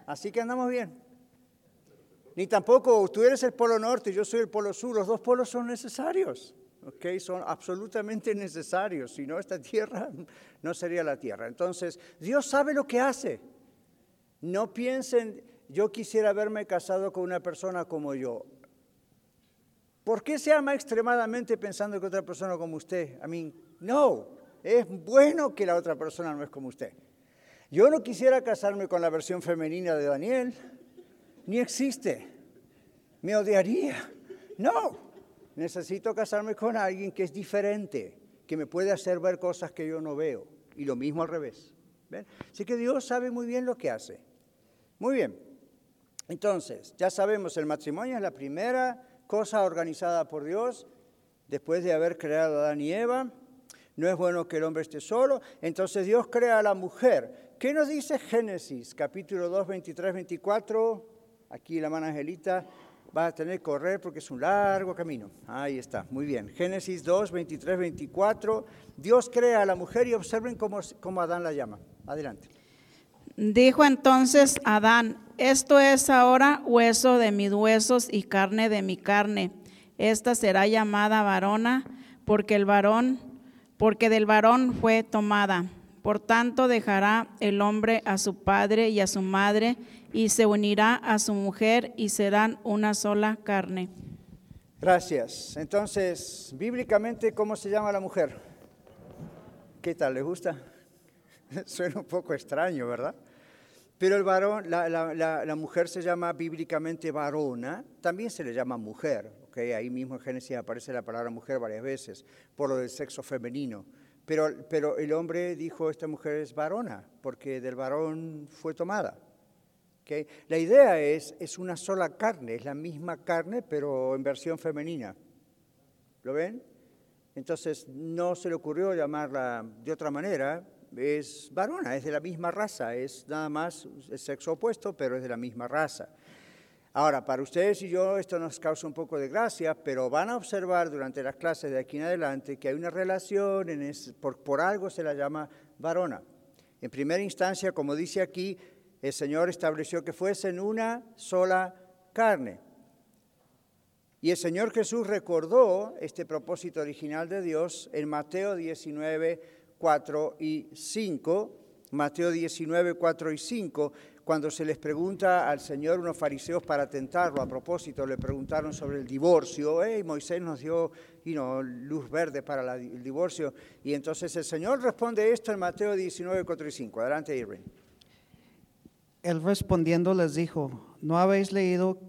Así 0.06 0.34
que 0.34 0.42
andamos 0.42 0.70
bien. 0.70 1.02
Ni 2.36 2.46
tampoco 2.46 3.08
tú 3.08 3.24
eres 3.24 3.42
el 3.44 3.54
polo 3.54 3.80
norte 3.80 4.10
y 4.10 4.14
yo 4.14 4.26
soy 4.26 4.42
el 4.42 4.50
polo 4.50 4.74
sur. 4.74 4.94
Los 4.94 5.08
dos 5.08 5.22
polos 5.22 5.50
son 5.50 5.68
necesarios. 5.68 6.54
¿ok? 6.86 7.06
Son 7.20 7.42
absolutamente 7.46 8.36
necesarios. 8.36 9.14
Si 9.14 9.26
no, 9.26 9.40
esta 9.40 9.62
tierra 9.62 10.10
no 10.62 10.74
sería 10.74 11.06
la 11.06 11.16
tierra. 11.16 11.48
Entonces, 11.48 11.98
Dios 12.20 12.46
sabe 12.46 12.74
lo 12.74 12.86
que 12.86 13.00
hace. 13.00 13.40
No 14.42 14.74
piensen, 14.74 15.42
yo 15.70 15.90
quisiera 15.90 16.32
haberme 16.32 16.66
casado 16.66 17.14
con 17.14 17.24
una 17.24 17.40
persona 17.40 17.86
como 17.86 18.14
yo. 18.14 18.46
¿Por 20.04 20.24
qué 20.24 20.40
se 20.40 20.52
ama 20.52 20.74
extremadamente 20.74 21.58
pensando 21.58 22.00
que 22.00 22.08
otra 22.08 22.24
persona 22.24 22.58
como 22.58 22.78
usted? 22.78 23.20
I 23.24 23.28
mean, 23.28 23.54
no. 23.80 24.28
Es 24.64 24.88
bueno 24.88 25.54
que 25.54 25.66
la 25.66 25.76
otra 25.76 25.96
persona 25.96 26.34
no 26.34 26.44
es 26.44 26.50
como 26.50 26.68
usted. 26.68 26.94
Yo 27.70 27.90
no 27.90 28.02
quisiera 28.04 28.44
casarme 28.44 28.88
con 28.88 29.02
la 29.02 29.10
versión 29.10 29.42
femenina 29.42 29.96
de 29.96 30.06
Daniel, 30.06 30.54
ni 31.46 31.60
existe. 31.60 32.28
Me 33.22 33.36
odiaría. 33.36 34.12
No, 34.58 34.98
necesito 35.56 36.14
casarme 36.14 36.56
con 36.56 36.76
alguien 36.76 37.12
que 37.12 37.24
es 37.24 37.32
diferente, 37.32 38.20
que 38.46 38.58
me 38.58 38.68
puede 38.68 38.92
hacer 38.92 39.20
ver 39.20 39.40
cosas 39.40 39.72
que 39.72 39.88
yo 39.88 40.02
no 40.02 40.16
veo. 40.16 40.48
Y 40.76 40.86
lo 40.86 40.96
mismo 40.96 41.22
al 41.22 41.30
revés. 41.30 41.74
Así 42.52 42.66
que 42.66 42.76
Dios 42.76 43.06
sabe 43.06 43.32
muy 43.32 43.46
bien 43.46 43.66
lo 43.66 43.78
que 43.78 43.90
hace. 43.90 44.20
Muy 45.00 45.16
bien. 45.16 45.40
Entonces, 46.28 46.94
ya 46.98 47.10
sabemos, 47.10 47.58
el 47.58 47.66
matrimonio 47.66 48.16
es 48.16 48.22
la 48.22 48.32
primera 48.32 49.11
cosa 49.32 49.64
organizada 49.64 50.28
por 50.28 50.44
Dios 50.44 50.86
después 51.48 51.86
de 51.86 51.94
haber 51.94 52.18
creado 52.18 52.58
a 52.58 52.64
Adán 52.66 52.82
y 52.82 52.92
Eva 52.92 53.32
no 53.96 54.10
es 54.10 54.18
bueno 54.18 54.46
que 54.46 54.58
el 54.58 54.66
hombre 54.66 54.82
esté 54.82 55.00
solo. 55.00 55.40
Entonces 55.62 56.06
Dios 56.06 56.28
crea 56.28 56.60
a 56.60 56.62
la 56.62 56.74
mujer. 56.74 57.56
¿Qué 57.58 57.74
nos 57.74 57.88
dice 57.88 58.20
Génesis, 58.20 58.94
capítulo 58.94 59.48
2, 59.48 59.68
23, 59.68 60.14
24? 60.16 61.06
Aquí 61.50 61.80
la 61.80 61.90
mano 61.90 62.08
Angelita 62.08 62.68
va 63.16 63.28
a 63.28 63.32
tener 63.34 63.60
que 63.60 63.64
correr 63.64 64.02
porque 64.02 64.20
es 64.20 64.30
un 64.32 64.42
largo 64.42 64.94
camino. 64.94 65.32
Ahí 65.48 65.78
está, 65.78 66.06
muy 66.10 66.26
bien. 66.26 66.50
Génesis 66.50 67.02
2, 67.02 67.32
23, 67.32 67.78
24. 67.78 68.66
Dios 68.98 69.30
crea 69.30 69.62
a 69.62 69.66
la 69.66 69.76
mujer 69.76 70.08
y 70.08 70.14
observen 70.14 70.56
cómo, 70.56 70.82
cómo 71.00 71.22
Adán 71.22 71.42
la 71.42 71.54
llama. 71.54 71.80
Adelante. 72.06 72.50
Dijo 73.44 73.84
entonces 73.84 74.62
Adán, 74.66 75.18
esto 75.40 75.80
es 75.80 76.12
ahora 76.12 76.62
hueso 76.64 77.18
de 77.18 77.32
mis 77.32 77.52
huesos 77.52 78.08
y 78.12 78.22
carne 78.22 78.70
de 78.70 78.84
mi 78.84 78.98
carne. 78.98 79.50
Esta 79.98 80.36
será 80.36 80.68
llamada 80.68 81.24
varona 81.24 81.84
porque 82.24 82.54
el 82.54 82.66
varón 82.66 83.20
porque 83.78 84.10
del 84.12 84.28
varón 84.28 84.76
fue 84.76 85.02
tomada. 85.02 85.66
Por 86.04 86.20
tanto, 86.20 86.68
dejará 86.68 87.30
el 87.40 87.62
hombre 87.62 88.04
a 88.06 88.20
su 88.20 88.36
padre 88.36 88.90
y 88.90 89.00
a 89.00 89.08
su 89.08 89.24
madre, 89.24 89.76
y 90.14 90.30
se 90.30 90.46
unirá 90.46 90.94
a 90.98 91.18
su 91.18 91.34
mujer, 91.34 91.92
y 91.98 92.10
serán 92.10 92.60
una 92.64 92.94
sola 92.94 93.40
carne. 93.44 93.90
Gracias. 94.80 95.58
Entonces, 95.58 96.54
bíblicamente, 96.56 97.34
¿cómo 97.34 97.56
se 97.56 97.72
llama 97.72 97.92
la 97.92 98.00
mujer? 98.00 98.40
¿Qué 99.82 99.96
tal? 99.96 100.14
¿Le 100.14 100.22
gusta? 100.22 100.56
Suena 101.66 102.02
un 102.02 102.06
poco 102.06 102.36
extraño, 102.36 102.86
¿verdad? 102.86 103.16
Pero 104.02 104.16
el 104.16 104.24
varón, 104.24 104.68
la, 104.68 104.90
la 104.90 105.56
mujer 105.56 105.88
se 105.88 106.02
llama 106.02 106.34
bíblicamente 106.34 107.12
varona, 107.12 107.86
también 108.02 108.32
se 108.32 108.44
le 108.44 108.52
llama 108.52 108.76
mujer, 108.76 109.32
ahí 109.60 109.92
mismo 109.92 110.16
en 110.16 110.22
Génesis 110.22 110.58
aparece 110.58 110.92
la 110.92 111.04
palabra 111.04 111.30
mujer 111.30 111.60
varias 111.60 111.84
veces, 111.84 112.26
por 112.56 112.70
lo 112.70 112.78
del 112.78 112.90
sexo 112.90 113.22
femenino. 113.22 113.86
Pero, 114.26 114.48
pero 114.68 114.98
el 114.98 115.14
hombre 115.14 115.56
dijo, 115.56 115.92
esta 115.92 116.08
mujer 116.08 116.38
es 116.38 116.56
varona, 116.56 117.08
porque 117.22 117.62
del 117.62 117.76
varón 117.76 118.48
fue 118.50 118.74
tomada. 118.74 119.20
¿okay? 120.02 120.26
La 120.48 120.58
idea 120.58 121.00
es, 121.00 121.36
es 121.40 121.60
una 121.60 121.78
sola 121.78 122.18
carne, 122.18 122.56
es 122.56 122.66
la 122.66 122.74
misma 122.74 123.24
carne, 123.24 123.62
pero 123.62 124.16
en 124.16 124.24
versión 124.24 124.58
femenina. 124.58 125.16
¿Lo 126.24 126.34
ven? 126.34 126.64
Entonces 127.36 127.88
no 127.88 128.34
se 128.34 128.50
le 128.50 128.56
ocurrió 128.56 128.96
llamarla 128.96 129.64
de 129.84 129.92
otra 129.92 130.10
manera, 130.10 130.68
es 130.96 131.50
varona, 131.54 131.96
es 131.96 132.04
de 132.04 132.12
la 132.12 132.20
misma 132.20 132.52
raza, 132.52 132.96
es 132.96 133.28
nada 133.28 133.50
más 133.50 133.88
el 134.10 134.20
sexo 134.20 134.54
opuesto, 134.54 134.96
pero 134.96 135.16
es 135.16 135.24
de 135.24 135.30
la 135.30 135.38
misma 135.38 135.68
raza. 135.68 136.10
Ahora, 136.94 137.26
para 137.26 137.42
ustedes 137.42 137.82
y 137.84 137.90
yo 137.90 138.18
esto 138.18 138.38
nos 138.38 138.60
causa 138.60 138.86
un 138.86 138.94
poco 138.94 139.18
de 139.18 139.30
gracia, 139.30 139.74
pero 139.74 140.10
van 140.10 140.30
a 140.30 140.36
observar 140.36 140.90
durante 140.90 141.24
las 141.24 141.38
clases 141.38 141.72
de 141.72 141.80
aquí 141.80 141.98
en 141.98 142.04
adelante 142.04 142.58
que 142.58 142.68
hay 142.68 142.76
una 142.76 142.90
relación, 142.90 143.68
por, 144.20 144.38
por 144.40 144.60
algo 144.60 144.90
se 144.90 145.02
la 145.02 145.14
llama 145.14 145.50
varona. 145.80 146.22
En 146.82 146.90
primera 146.90 147.24
instancia, 147.24 147.72
como 147.72 147.96
dice 147.96 148.22
aquí, 148.22 148.58
el 149.02 149.14
Señor 149.14 149.50
estableció 149.50 150.04
que 150.04 150.12
fuesen 150.12 150.60
una 150.60 151.04
sola 151.16 151.76
carne. 152.12 152.60
Y 154.20 154.30
el 154.30 154.38
Señor 154.38 154.72
Jesús 154.72 155.08
recordó 155.08 155.96
este 156.00 156.26
propósito 156.26 156.82
original 156.82 157.30
de 157.30 157.42
Dios 157.42 157.90
en 157.94 158.10
Mateo 158.10 158.56
19, 158.56 159.61
4 159.82 160.38
y 160.40 160.70
5. 160.74 161.58
Mateo 161.92 162.32
19, 162.32 162.94
4 162.94 163.34
y 163.34 163.38
5, 163.38 163.92
cuando 164.24 164.50
se 164.50 164.64
les 164.64 164.78
pregunta 164.78 165.50
al 165.50 165.60
Señor 165.60 166.00
unos 166.00 166.16
fariseos 166.16 166.64
para 166.64 166.90
tentarlo, 166.90 167.42
a 167.42 167.48
propósito, 167.48 168.06
le 168.06 168.18
preguntaron 168.18 168.74
sobre 168.74 169.00
el 169.00 169.06
divorcio, 169.06 169.84
hey, 169.84 170.02
Moisés 170.04 170.42
nos 170.42 170.62
dio 170.62 170.92
luz 171.26 172.10
verde 172.10 172.44
para 172.44 172.76
el 172.76 173.04
divorcio, 173.04 173.54
y 173.84 173.94
entonces 173.94 174.34
el 174.38 174.46
Señor 174.46 174.82
responde 174.82 175.34
esto 175.34 175.52
en 175.52 175.60
Mateo 175.60 175.94
19, 175.94 176.46
4 176.46 176.68
y 176.68 176.72
5. 176.72 177.02
Adelante, 177.02 177.36
Irving. 177.36 177.60
Él 179.22 179.44
respondiendo 179.44 180.14
les 180.14 180.34
dijo, 180.34 180.96
¿no 181.02 181.20
habéis 181.20 181.52
leído 181.52 182.00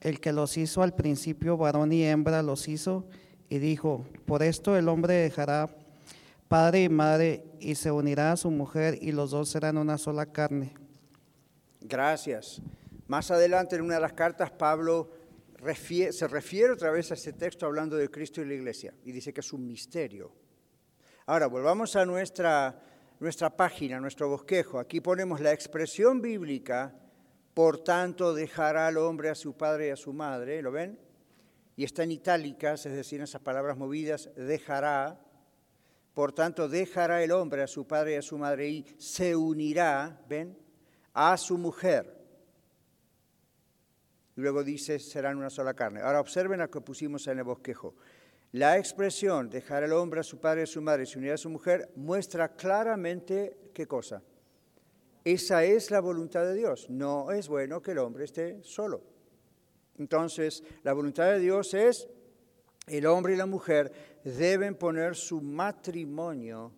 el 0.00 0.20
que 0.20 0.32
los 0.32 0.58
hizo 0.58 0.82
al 0.82 0.94
principio, 0.94 1.56
varón 1.56 1.90
y 1.92 2.04
hembra 2.04 2.42
los 2.42 2.68
hizo? 2.68 3.06
Y 3.48 3.58
dijo, 3.58 4.04
por 4.26 4.42
esto 4.42 4.76
el 4.76 4.88
hombre 4.88 5.14
dejará 5.14 5.74
padre 6.52 6.82
y 6.82 6.88
madre 6.90 7.44
y 7.60 7.76
se 7.76 7.90
unirá 7.90 8.32
a 8.32 8.36
su 8.36 8.50
mujer 8.50 8.98
y 9.00 9.10
los 9.12 9.30
dos 9.30 9.48
serán 9.48 9.78
una 9.78 9.96
sola 9.96 10.26
carne. 10.26 10.74
Gracias. 11.80 12.60
Más 13.06 13.30
adelante 13.30 13.76
en 13.76 13.80
una 13.80 13.94
de 13.94 14.02
las 14.02 14.12
cartas 14.12 14.50
Pablo 14.50 15.08
se 16.10 16.28
refiere 16.28 16.74
otra 16.74 16.90
vez 16.90 17.10
a 17.10 17.14
ese 17.14 17.32
texto 17.32 17.64
hablando 17.64 17.96
de 17.96 18.10
Cristo 18.10 18.42
y 18.42 18.44
la 18.44 18.52
iglesia 18.52 18.92
y 19.02 19.12
dice 19.12 19.32
que 19.32 19.40
es 19.40 19.50
un 19.54 19.66
misterio. 19.66 20.30
Ahora, 21.24 21.46
volvamos 21.46 21.96
a 21.96 22.04
nuestra, 22.04 22.78
nuestra 23.18 23.48
página, 23.56 23.98
nuestro 23.98 24.28
bosquejo. 24.28 24.78
Aquí 24.78 25.00
ponemos 25.00 25.40
la 25.40 25.54
expresión 25.54 26.20
bíblica, 26.20 26.94
por 27.54 27.82
tanto 27.82 28.34
dejará 28.34 28.88
al 28.88 28.98
hombre 28.98 29.30
a 29.30 29.34
su 29.34 29.56
padre 29.56 29.86
y 29.86 29.90
a 29.90 29.96
su 29.96 30.12
madre, 30.12 30.60
¿lo 30.60 30.70
ven? 30.70 30.98
Y 31.76 31.84
está 31.84 32.02
en 32.02 32.12
itálicas, 32.12 32.84
es 32.84 32.92
decir, 32.92 33.20
en 33.20 33.24
esas 33.24 33.40
palabras 33.40 33.78
movidas, 33.78 34.28
dejará. 34.36 35.31
Por 36.14 36.32
tanto, 36.32 36.68
dejará 36.68 37.22
el 37.22 37.32
hombre 37.32 37.62
a 37.62 37.66
su 37.66 37.86
padre 37.86 38.12
y 38.12 38.16
a 38.16 38.22
su 38.22 38.36
madre 38.36 38.68
y 38.68 38.86
se 38.98 39.34
unirá, 39.34 40.20
¿ven? 40.28 40.62
a 41.14 41.36
su 41.36 41.58
mujer. 41.58 42.20
Luego 44.36 44.64
dice, 44.64 44.98
serán 44.98 45.36
una 45.36 45.50
sola 45.50 45.74
carne. 45.74 46.00
Ahora 46.00 46.20
observen 46.20 46.60
lo 46.60 46.70
que 46.70 46.80
pusimos 46.80 47.26
en 47.26 47.38
el 47.38 47.44
bosquejo. 47.44 47.94
La 48.52 48.78
expresión 48.78 49.50
dejar 49.50 49.84
al 49.84 49.92
hombre 49.92 50.20
a 50.20 50.24
su 50.24 50.38
padre 50.38 50.62
y 50.62 50.64
a 50.64 50.66
su 50.66 50.82
madre 50.82 51.04
y 51.04 51.06
se 51.06 51.18
unir 51.18 51.32
a 51.32 51.36
su 51.36 51.50
mujer 51.50 51.90
muestra 51.96 52.54
claramente 52.54 53.70
qué 53.74 53.86
cosa. 53.86 54.22
Esa 55.24 55.64
es 55.64 55.90
la 55.90 56.00
voluntad 56.00 56.44
de 56.44 56.54
Dios. 56.54 56.88
No 56.90 57.30
es 57.30 57.48
bueno 57.48 57.80
que 57.80 57.92
el 57.92 57.98
hombre 57.98 58.24
esté 58.24 58.62
solo. 58.62 59.02
Entonces, 59.98 60.64
la 60.82 60.92
voluntad 60.94 61.26
de 61.32 61.38
Dios 61.38 61.74
es, 61.74 62.08
el 62.86 63.06
hombre 63.06 63.34
y 63.34 63.36
la 63.36 63.46
mujer 63.46 64.20
deben 64.24 64.74
poner 64.74 65.14
su 65.14 65.40
matrimonio 65.40 66.72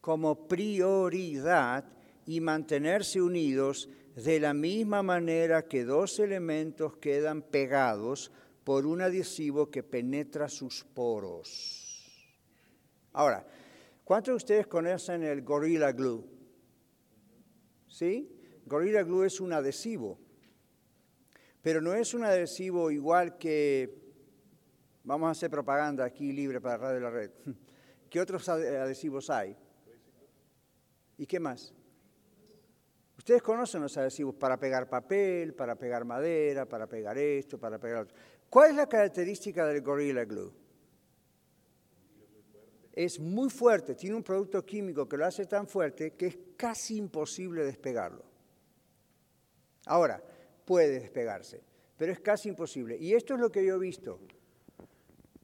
como 0.00 0.48
prioridad 0.48 1.84
y 2.26 2.40
mantenerse 2.40 3.20
unidos 3.20 3.88
de 4.16 4.40
la 4.40 4.52
misma 4.52 5.02
manera 5.02 5.66
que 5.66 5.84
dos 5.84 6.18
elementos 6.18 6.96
quedan 6.96 7.42
pegados 7.42 8.32
por 8.64 8.84
un 8.84 9.00
adhesivo 9.00 9.70
que 9.70 9.82
penetra 9.82 10.48
sus 10.48 10.84
poros. 10.84 11.88
Ahora, 13.12 13.46
¿cuántos 14.04 14.32
de 14.32 14.36
ustedes 14.36 14.66
conocen 14.66 15.22
el 15.22 15.42
Gorilla 15.42 15.92
Glue? 15.92 16.24
¿Sí? 17.86 18.30
Gorilla 18.66 19.02
Glue 19.02 19.26
es 19.26 19.40
un 19.40 19.52
adhesivo, 19.52 20.18
pero 21.62 21.80
no 21.80 21.94
es 21.94 22.12
un 22.12 22.24
adhesivo 22.24 22.90
igual 22.90 23.38
que, 23.38 23.97
vamos 25.08 25.28
a 25.28 25.30
hacer 25.30 25.50
propaganda 25.50 26.04
aquí 26.04 26.32
libre 26.32 26.60
para 26.60 26.76
Radio 26.76 27.00
La 27.00 27.10
Red. 27.10 27.30
¿Qué 28.10 28.20
otros 28.20 28.46
adhesivos 28.48 29.30
hay? 29.30 29.56
¿Y 31.16 31.26
qué 31.26 31.40
más? 31.40 31.74
Ustedes 33.16 33.42
conocen 33.42 33.82
los 33.82 33.96
adhesivos 33.96 34.34
para 34.34 34.58
pegar 34.58 34.88
papel, 34.88 35.54
para 35.54 35.76
pegar 35.76 36.04
madera, 36.04 36.66
para 36.66 36.86
pegar 36.86 37.16
esto, 37.16 37.58
para 37.58 37.78
pegar 37.78 38.02
otro. 38.02 38.16
¿Cuál 38.48 38.70
es 38.70 38.76
la 38.76 38.86
característica 38.86 39.66
del 39.66 39.82
Gorilla 39.82 40.24
Glue? 40.24 40.52
Es 42.92 43.18
muy 43.18 43.48
fuerte, 43.48 43.94
tiene 43.94 44.16
un 44.16 44.22
producto 44.22 44.64
químico 44.64 45.08
que 45.08 45.16
lo 45.16 45.24
hace 45.24 45.46
tan 45.46 45.66
fuerte 45.66 46.12
que 46.12 46.26
es 46.26 46.38
casi 46.56 46.96
imposible 46.96 47.64
despegarlo. 47.64 48.24
Ahora, 49.86 50.22
puede 50.66 51.00
despegarse, 51.00 51.62
pero 51.96 52.12
es 52.12 52.20
casi 52.20 52.50
imposible. 52.50 52.96
Y 52.98 53.14
esto 53.14 53.34
es 53.34 53.40
lo 53.40 53.50
que 53.50 53.64
yo 53.64 53.76
he 53.76 53.78
visto. 53.78 54.20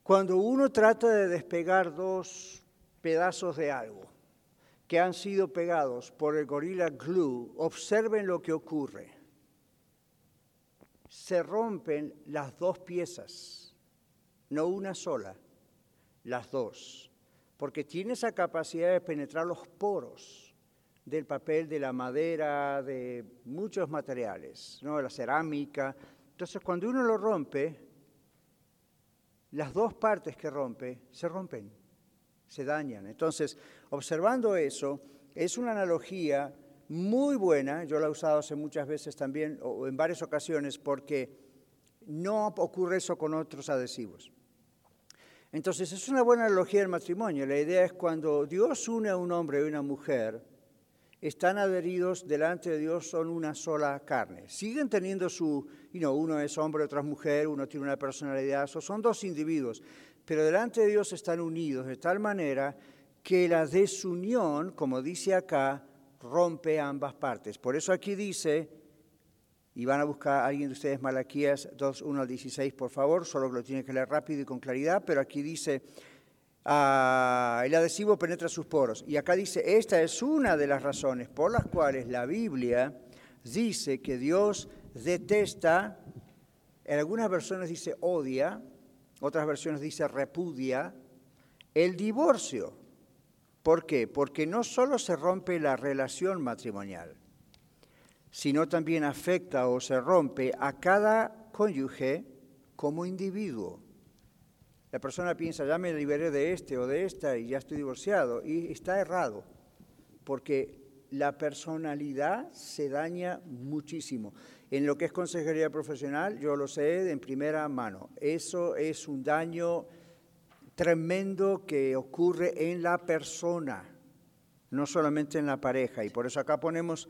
Cuando 0.05 0.37
uno 0.37 0.71
trata 0.71 1.09
de 1.09 1.29
despegar 1.29 1.95
dos 1.95 2.63
pedazos 3.01 3.57
de 3.57 3.73
algo 3.73 4.05
que 4.87 5.01
han 5.01 5.15
sido 5.15 5.49
pegados 5.49 6.13
por 6.13 6.37
el 6.37 6.45
Gorilla 6.45 6.91
Glue, 6.91 7.55
observen 7.57 8.27
lo 8.27 8.43
que 8.43 8.53
ocurre. 8.53 9.11
Se 11.09 11.43
rompen 11.43 12.13
las 12.27 12.55
dos 12.59 12.81
piezas, 12.81 13.75
no 14.51 14.67
una 14.67 14.93
sola, 14.95 15.35
las 16.25 16.51
dos, 16.51 17.11
porque 17.57 17.85
tiene 17.85 18.13
esa 18.13 18.33
capacidad 18.33 18.93
de 18.93 19.01
penetrar 19.01 19.47
los 19.47 19.67
poros 19.67 20.55
del 21.03 21.25
papel, 21.25 21.67
de 21.67 21.81
la 21.81 21.95
madera, 21.95 22.83
de 22.83 23.25
muchos 23.47 23.89
materiales, 23.89 24.81
¿no? 24.83 25.01
la 25.01 25.09
cerámica. 25.09 25.97
Entonces, 26.33 26.61
cuando 26.63 26.91
uno 26.91 27.03
lo 27.03 27.17
rompe, 27.17 27.84
las 29.55 29.73
dos 29.73 29.95
partes 29.95 30.37
que 30.37 30.51
rompe 30.51 31.01
se 31.11 31.29
rompen, 31.29 31.71
se 32.47 32.65
dañan. 32.65 33.07
Entonces, 33.07 33.57
observando 33.91 34.57
eso, 34.57 35.01
es 35.35 35.57
una 35.59 35.73
analogía 35.73 36.55
muy 36.89 37.37
buena, 37.37 37.85
yo 37.85 37.99
la 37.99 38.07
he 38.09 38.11
usado 38.11 38.39
hace 38.39 38.55
muchas 38.57 38.87
veces 38.87 39.17
también, 39.17 39.59
o 39.63 39.87
en 39.87 39.97
varias 39.97 40.23
ocasiones, 40.23 40.79
porque 40.79 41.39
no 42.07 42.49
ocurre 42.49 42.99
eso 42.99 43.17
con 43.17 43.33
otros 43.35 43.71
adhesivos. 43.71 44.31
Entonces, 45.53 45.93
es 45.93 46.09
una 46.09 46.23
buena 46.23 46.47
analogía 46.47 46.81
del 46.81 46.89
matrimonio. 46.89 47.47
La 47.47 47.59
idea 47.59 47.85
es 47.85 47.93
cuando 47.93 48.45
Dios 48.45 48.89
une 48.89 49.09
a 49.09 49.17
un 49.17 49.31
hombre 49.31 49.61
y 49.61 49.69
una 49.69 49.83
mujer, 49.83 50.43
están 51.29 51.57
adheridos 51.57 52.29
delante 52.29 52.69
de 52.69 52.79
Dios, 52.79 53.09
son 53.09 53.29
una 53.29 53.55
sola 53.55 53.99
carne. 54.01 54.47
Siguen 54.47 54.91
teniendo 54.91 55.31
su, 55.31 55.67
you 55.91 55.99
know, 55.99 56.15
uno 56.15 56.39
es 56.39 56.59
hombre, 56.59 56.85
otro 56.85 57.01
es 57.01 57.07
mujer, 57.07 57.49
uno 57.49 57.67
tiene 57.67 57.87
una 57.87 57.97
personalidad, 57.97 58.67
son 58.67 59.01
dos 59.01 59.25
individuos, 59.25 59.83
pero 60.23 60.45
delante 60.45 60.83
de 60.83 60.89
Dios 60.89 61.15
están 61.15 61.41
unidos 61.41 61.87
de 61.87 61.97
tal 61.97 62.21
manera 62.21 62.77
que 63.23 63.49
la 63.49 63.67
desunión, 63.67 64.73
como 64.73 65.01
dice 65.01 65.33
acá, 65.35 65.83
rompe 66.21 66.79
ambas 66.79 67.15
partes. 67.15 67.57
Por 67.57 67.75
eso 67.75 67.91
aquí 67.91 68.15
dice, 68.15 68.69
y 69.75 69.87
van 69.87 70.01
a 70.01 70.05
buscar 70.05 70.43
a 70.43 70.47
alguien 70.49 70.69
de 70.69 70.75
ustedes 70.75 71.01
Malaquías 71.01 71.71
2, 71.75 72.03
1 72.03 72.21
al 72.21 72.29
16, 72.29 72.75
por 72.75 72.91
favor, 72.91 73.25
solo 73.25 73.49
que 73.49 73.55
lo 73.55 73.65
tienen 73.65 73.83
que 73.83 73.95
leer 73.95 74.11
rápido 74.11 74.43
y 74.43 74.45
con 74.45 74.61
claridad, 74.61 75.03
pero 75.07 75.23
aquí 75.23 75.41
dice, 75.41 75.81
Ah, 76.65 77.63
el 77.67 77.75
adhesivo 77.75 78.19
penetra 78.19 78.49
sus 78.49 78.67
poros. 78.67 79.05
Y 79.07 79.17
acá 79.17 79.35
dice, 79.35 79.77
esta 79.77 80.01
es 80.01 80.23
una 80.23 80.57
de 80.57 80.67
las 80.67 80.83
razones 80.83 81.29
por 81.29 81.53
las 81.53 81.67
cuales 81.67 82.09
la 82.09 82.25
Biblia 82.25 82.99
dice 83.45 84.01
que 84.01 84.17
Dios 84.17 84.69
detesta, 84.95 86.01
en 86.85 86.99
algunas 86.99 87.29
versiones 87.29 87.69
dice 87.69 87.97
odia, 88.01 88.63
otras 89.21 89.47
versiones 89.47 89.81
dice 89.81 90.09
repudia, 90.09 90.95
el 91.75 91.97
divorcio. 91.97 92.79
¿Por 93.63 93.85
qué? 93.85 94.07
Porque 94.07 94.47
no 94.47 94.65
solo 94.65 94.99
se 94.99 95.17
rompe 95.17 95.61
la 95.61 95.77
relación 95.77 96.41
matrimonial, 96.43 97.15
sino 98.31 98.69
también 98.69 99.05
afecta 99.05 99.69
o 99.69 99.81
se 99.81 100.01
rompe 100.01 100.53
a 100.59 100.79
cada 100.81 101.51
cónyuge 101.53 102.25
como 102.77 103.07
individuo. 103.07 103.84
La 104.95 105.01
persona 105.01 105.37
piensa, 105.37 105.67
ya 105.67 105.77
me 105.77 105.93
liberé 105.93 106.31
de 106.31 106.53
este 106.53 106.79
o 106.79 106.87
de 106.87 107.03
esta 107.03 107.37
y 107.37 107.49
ya 107.49 107.59
estoy 107.59 107.79
divorciado. 107.79 108.45
Y 108.45 108.71
está 108.71 109.01
errado, 109.01 109.43
porque 110.23 111.09
la 111.11 111.37
personalidad 111.37 112.53
se 112.53 112.89
daña 112.89 113.41
muchísimo. 113.45 114.35
En 114.71 114.87
lo 114.87 114.97
que 114.97 115.07
es 115.07 115.13
consejería 115.13 115.69
profesional, 115.69 116.39
yo 116.39 116.55
lo 116.55 116.69
sé 116.69 117.11
en 117.11 117.19
primera 117.19 117.69
mano. 117.69 118.11
Eso 118.21 118.77
es 118.77 119.09
un 119.09 119.25
daño 119.25 119.89
tremendo 120.77 121.67
que 121.67 121.97
ocurre 121.97 122.71
en 122.71 122.81
la 122.81 123.05
persona, 123.05 123.83
no 124.71 124.87
solamente 124.87 125.41
en 125.41 125.47
la 125.47 125.61
pareja. 125.61 126.05
Y 126.05 126.11
por 126.11 126.25
eso 126.25 126.39
acá 126.39 126.61
ponemos 126.61 127.09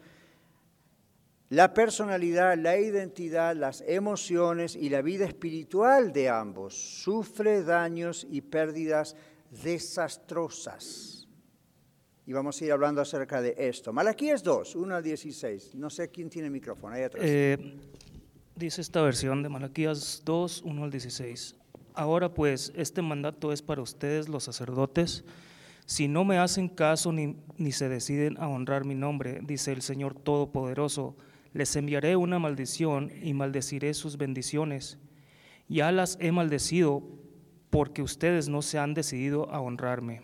la 1.55 1.73
personalidad, 1.73 2.59
la 2.59 2.77
identidad, 2.77 3.55
las 3.55 3.83
emociones 3.87 4.75
y 4.75 4.89
la 4.89 5.03
vida 5.03 5.25
espiritual 5.25 6.13
de 6.13 6.29
ambos 6.29 6.75
sufre 6.75 7.63
daños 7.63 8.27
y 8.29 8.41
pérdidas 8.41 9.15
desastrosas. 9.63 11.29
Y 12.27 12.33
vamos 12.33 12.61
a 12.61 12.65
ir 12.65 12.73
hablando 12.73 13.01
acerca 13.01 13.41
de 13.41 13.55
esto. 13.57 13.93
Malaquías 13.93 14.43
2, 14.43 14.75
1 14.75 14.97
al 14.97 15.03
16. 15.03 15.77
No 15.77 15.91
sé 15.91 16.11
quién 16.11 16.29
tiene 16.29 16.47
el 16.47 16.53
micrófono, 16.53 16.93
ahí 16.95 17.05
atrás. 17.05 17.23
Eh, 17.25 17.77
dice 18.57 18.81
esta 18.81 19.03
versión 19.03 19.45
de 19.45 19.49
Malaquías 19.49 20.23
2, 20.25 20.63
1 20.63 20.85
al 20.85 20.91
16. 20.91 21.55
Ahora 21.95 22.35
pues, 22.35 22.73
este 22.75 23.01
mandato 23.01 23.53
es 23.53 23.63
para 23.63 23.81
ustedes 23.81 24.29
los 24.29 24.43
sacerdotes. 24.43 25.23
Si 25.87 26.09
no 26.09 26.25
me 26.25 26.39
hacen 26.39 26.69
caso 26.69 27.13
ni, 27.13 27.37
ni 27.59 27.71
se 27.71 27.89
deciden 27.89 28.39
a 28.39 28.49
honrar 28.49 28.85
mi 28.85 28.97
nombre, 28.97 29.39
dice 29.45 29.71
el 29.71 29.83
Señor 29.83 30.15
Todopoderoso, 30.15 31.15
les 31.55 31.75
enviaré 31.77 32.17
una 32.17 32.39
maldición 32.39 33.13
y 33.23 33.33
maldeciré 33.33 33.95
sus 33.95 34.19
bendiciones. 34.19 34.99
Ya 35.69 35.93
las 35.93 36.19
he 36.21 36.33
maldecido 36.33 37.03
porque 37.71 38.03
ustedes 38.03 38.49
no 38.49 38.61
se 38.61 38.79
han 38.79 38.93
decidido 38.93 39.51
a 39.51 39.61
honrarme. 39.61 40.21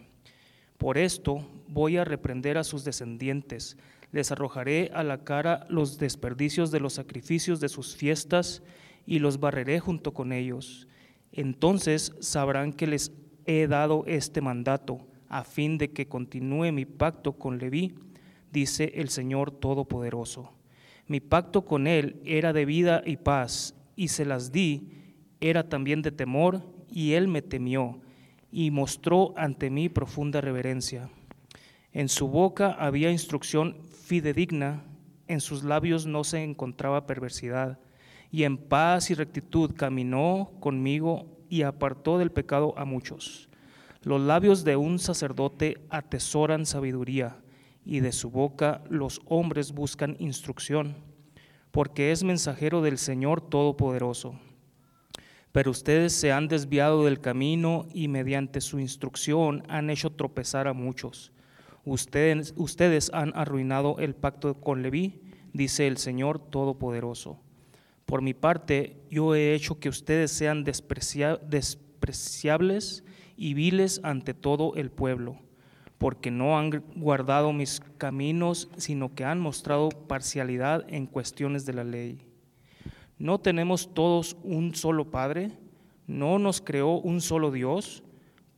Por 0.77 0.99
esto 0.99 1.47
voy 1.69 1.97
a 1.97 2.05
reprender 2.05 2.59
a 2.59 2.65
sus 2.65 2.85
descendientes, 2.85 3.77
les 4.13 4.33
arrojaré 4.33 4.91
a 4.93 5.05
la 5.05 5.23
cara 5.23 5.67
los 5.69 5.99
desperdicios 5.99 6.73
de 6.73 6.81
los 6.81 6.95
sacrificios 6.95 7.61
de 7.61 7.69
sus 7.69 7.95
fiestas 7.95 8.63
y 9.07 9.21
los 9.21 9.39
barreré 9.39 9.79
junto 9.79 10.13
con 10.13 10.33
ellos. 10.33 10.89
Entonces 11.33 12.13
sabrán 12.19 12.73
que 12.73 12.89
les 12.89 13.13
he 13.47 13.69
dado 13.69 14.05
este 14.07 14.41
mandato 14.41 15.07
a 15.29 15.45
fin 15.45 15.79
de 15.79 15.93
que 15.93 16.09
continúe 16.09 16.73
mi 16.73 16.87
pacto 16.87 17.35
con 17.35 17.59
Leví, 17.59 17.95
dice 18.51 18.93
el 18.97 19.11
Señor 19.11 19.53
Todopoderoso. 19.53 20.60
Mi 21.11 21.19
pacto 21.19 21.65
con 21.65 21.89
él 21.89 22.21
era 22.25 22.53
de 22.53 22.65
vida 22.65 23.03
y 23.05 23.17
paz, 23.17 23.75
y 23.97 24.07
se 24.07 24.25
las 24.25 24.53
di, 24.53 24.93
era 25.41 25.69
también 25.69 26.03
de 26.03 26.13
temor, 26.13 26.63
y 26.89 27.15
él 27.15 27.27
me 27.27 27.43
temió, 27.43 28.01
y 28.53 28.71
mostró 28.71 29.35
ante 29.37 29.71
mí 29.71 29.89
profunda 29.89 30.41
reverencia. 30.41 31.11
En 31.91 32.09
su 32.09 32.29
boca 32.29 32.77
había 32.79 33.11
instrucción 33.11 33.79
fidedigna, 33.91 34.85
en 35.27 35.41
sus 35.41 35.65
labios 35.65 36.07
no 36.07 36.23
se 36.23 36.45
encontraba 36.45 37.09
perversidad, 37.09 37.81
y 38.31 38.45
en 38.45 38.57
paz 38.57 39.11
y 39.11 39.15
rectitud 39.15 39.75
caminó 39.75 40.53
conmigo 40.61 41.27
y 41.49 41.63
apartó 41.63 42.19
del 42.19 42.31
pecado 42.31 42.73
a 42.79 42.85
muchos. 42.85 43.49
Los 44.03 44.21
labios 44.21 44.63
de 44.63 44.77
un 44.77 45.01
sacerdote 45.01 45.79
atesoran 45.91 46.67
sabiduría 46.67 47.41
y 47.85 48.01
de 48.01 48.13
su 48.13 48.31
boca 48.31 48.83
los 48.89 49.21
hombres 49.27 49.73
buscan 49.73 50.17
instrucción, 50.19 50.97
porque 51.71 52.11
es 52.13 52.25
mensajero 52.25 52.81
del 52.83 52.99
Señor 52.99 53.41
Todopoderoso. 53.41 54.39
Pero 55.53 55.71
ustedes 55.73 56.13
se 56.13 56.33
han 56.33 56.49
desviado 56.49 57.05
del 57.05 57.21
camino 57.21 57.87
y 57.93 58.09
mediante 58.09 58.61
su 58.61 58.79
instrucción 58.79 59.65
han 59.69 59.91
hecho 59.91 60.11
tropezar 60.11 60.69
a 60.69 60.73
muchos. 60.73 61.33
Ustedes, 61.85 62.55
ustedes 62.57 63.11
han 63.13 63.33
arruinado 63.35 63.97
el 63.99 64.15
pacto 64.15 64.61
con 64.61 64.83
Leví, 64.83 65.21
dice 65.53 65.89
el 65.89 65.97
Señor 65.97 66.39
Todopoderoso. 66.39 67.41
Por 68.07 68.23
mi 68.23 68.33
parte, 68.35 69.03
yo 69.11 69.35
he 69.35 69.55
hecho 69.55 69.81
que 69.81 69.89
ustedes 69.89 70.31
sean 70.31 70.63
despreciables 70.63 73.03
y 73.37 73.55
viles 73.55 74.01
ante 74.05 74.35
todo 74.35 74.77
el 74.77 74.91
pueblo 74.91 75.39
porque 76.01 76.31
no 76.31 76.59
han 76.59 76.83
guardado 76.97 77.53
mis 77.53 77.83
caminos, 77.99 78.71
sino 78.79 79.15
que 79.15 79.27
han 79.27 79.39
mostrado 79.39 79.91
parcialidad 79.91 80.83
en 80.89 81.05
cuestiones 81.05 81.67
de 81.67 81.75
la 81.75 81.85
ley. 81.85 82.27
¿No 83.19 83.39
tenemos 83.39 83.93
todos 83.93 84.35
un 84.43 84.75
solo 84.75 85.11
Padre? 85.11 85.53
¿No 86.07 86.39
nos 86.39 86.63
creó 86.63 86.93
un 86.95 87.21
solo 87.21 87.51
Dios? 87.51 88.03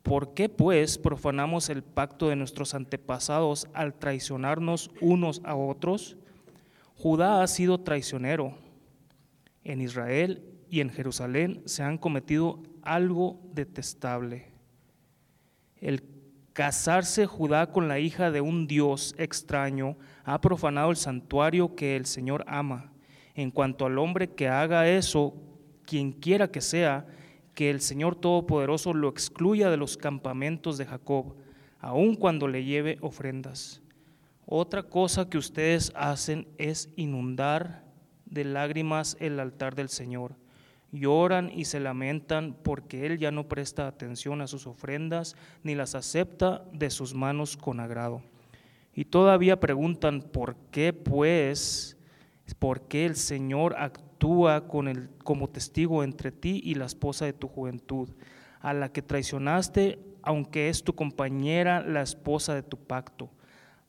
¿Por 0.05 0.35
qué 0.35 0.49
pues 0.49 0.99
profanamos 0.99 1.69
el 1.69 1.83
pacto 1.83 2.29
de 2.29 2.37
nuestros 2.37 2.77
antepasados 2.77 3.67
al 3.75 3.95
traicionarnos 3.95 4.93
unos 5.01 5.43
a 5.45 5.57
otros? 5.57 6.17
Judá 6.95 7.43
ha 7.43 7.47
sido 7.49 7.81
traicionero. 7.81 8.55
En 9.65 9.81
Israel 9.81 10.45
y 10.71 10.79
en 10.79 10.91
Jerusalén 10.91 11.61
se 11.65 11.83
han 11.83 11.99
cometido 11.99 12.63
algo 12.83 13.41
detestable. 13.53 14.47
El 15.81 16.12
Casarse 16.53 17.25
Judá 17.27 17.73
con 17.73 17.89
la 17.89 17.99
hija 17.99 18.31
de 18.31 18.43
un 18.43 18.67
dios 18.67 19.15
extraño 19.17 19.97
ha 20.25 20.41
profanado 20.41 20.91
el 20.91 20.97
santuario 20.97 21.75
que 21.75 21.97
el 21.97 22.05
Señor 22.05 22.45
ama. 22.47 22.93
En 23.35 23.51
cuanto 23.51 23.87
al 23.87 23.99
hombre 23.99 24.29
que 24.29 24.49
haga 24.49 24.87
eso, 24.87 25.35
quien 25.87 26.13
quiera 26.13 26.49
que 26.49 26.61
sea, 26.61 27.07
que 27.55 27.71
el 27.71 27.81
Señor 27.81 28.17
Todopoderoso 28.17 28.93
lo 28.93 29.09
excluya 29.09 29.71
de 29.71 29.79
los 29.79 29.97
campamentos 29.97 30.77
de 30.77 30.85
Jacob, 30.85 31.37
aun 31.81 32.15
cuando 32.17 32.49
le 32.49 32.65
lleve 32.65 32.99
ofrendas. 33.01 33.81
Otra 34.45 34.83
cosa 34.83 35.31
que 35.31 35.39
ustedes 35.39 35.91
hacen 35.95 36.47
es 36.59 36.91
inundar 36.97 37.83
de 38.27 38.45
lágrimas 38.45 39.17
el 39.21 39.41
altar 39.41 39.75
del 39.75 39.89
Señor. 39.89 40.37
Lloran 40.93 41.51
y 41.51 41.65
se 41.65 41.81
lamentan 41.81 42.55
porque 42.63 43.07
Él 43.07 43.19
ya 43.19 43.31
no 43.31 43.49
presta 43.49 43.87
atención 43.87 44.43
a 44.43 44.47
sus 44.47 44.67
ofrendas 44.67 45.37
ni 45.63 45.75
las 45.75 45.95
acepta 45.95 46.65
de 46.73 46.91
sus 46.91 47.15
manos 47.15 47.57
con 47.57 47.81
agrado. 47.81 48.23
Y 48.95 49.07
todavía 49.07 49.59
preguntan, 49.59 50.21
¿por 50.21 50.55
qué 50.71 50.93
pues? 50.93 51.97
¿Por 52.59 52.83
qué 52.83 53.07
el 53.07 53.17
Señor 53.17 53.75
actúa 53.79 54.69
con 54.69 54.87
el, 54.87 55.09
como 55.25 55.49
testigo 55.49 56.05
entre 56.05 56.31
ti 56.31 56.61
y 56.63 56.75
la 56.75 56.85
esposa 56.85 57.25
de 57.25 57.33
tu 57.33 57.49
juventud, 57.49 58.11
a 58.61 58.75
la 58.75 58.93
que 58.93 59.01
traicionaste, 59.01 59.99
aunque 60.23 60.69
es 60.69 60.85
tu 60.85 60.95
compañera, 60.95 61.81
la 61.81 62.03
esposa 62.03 62.55
de 62.55 62.63
tu 62.63 62.77
pacto? 62.77 63.31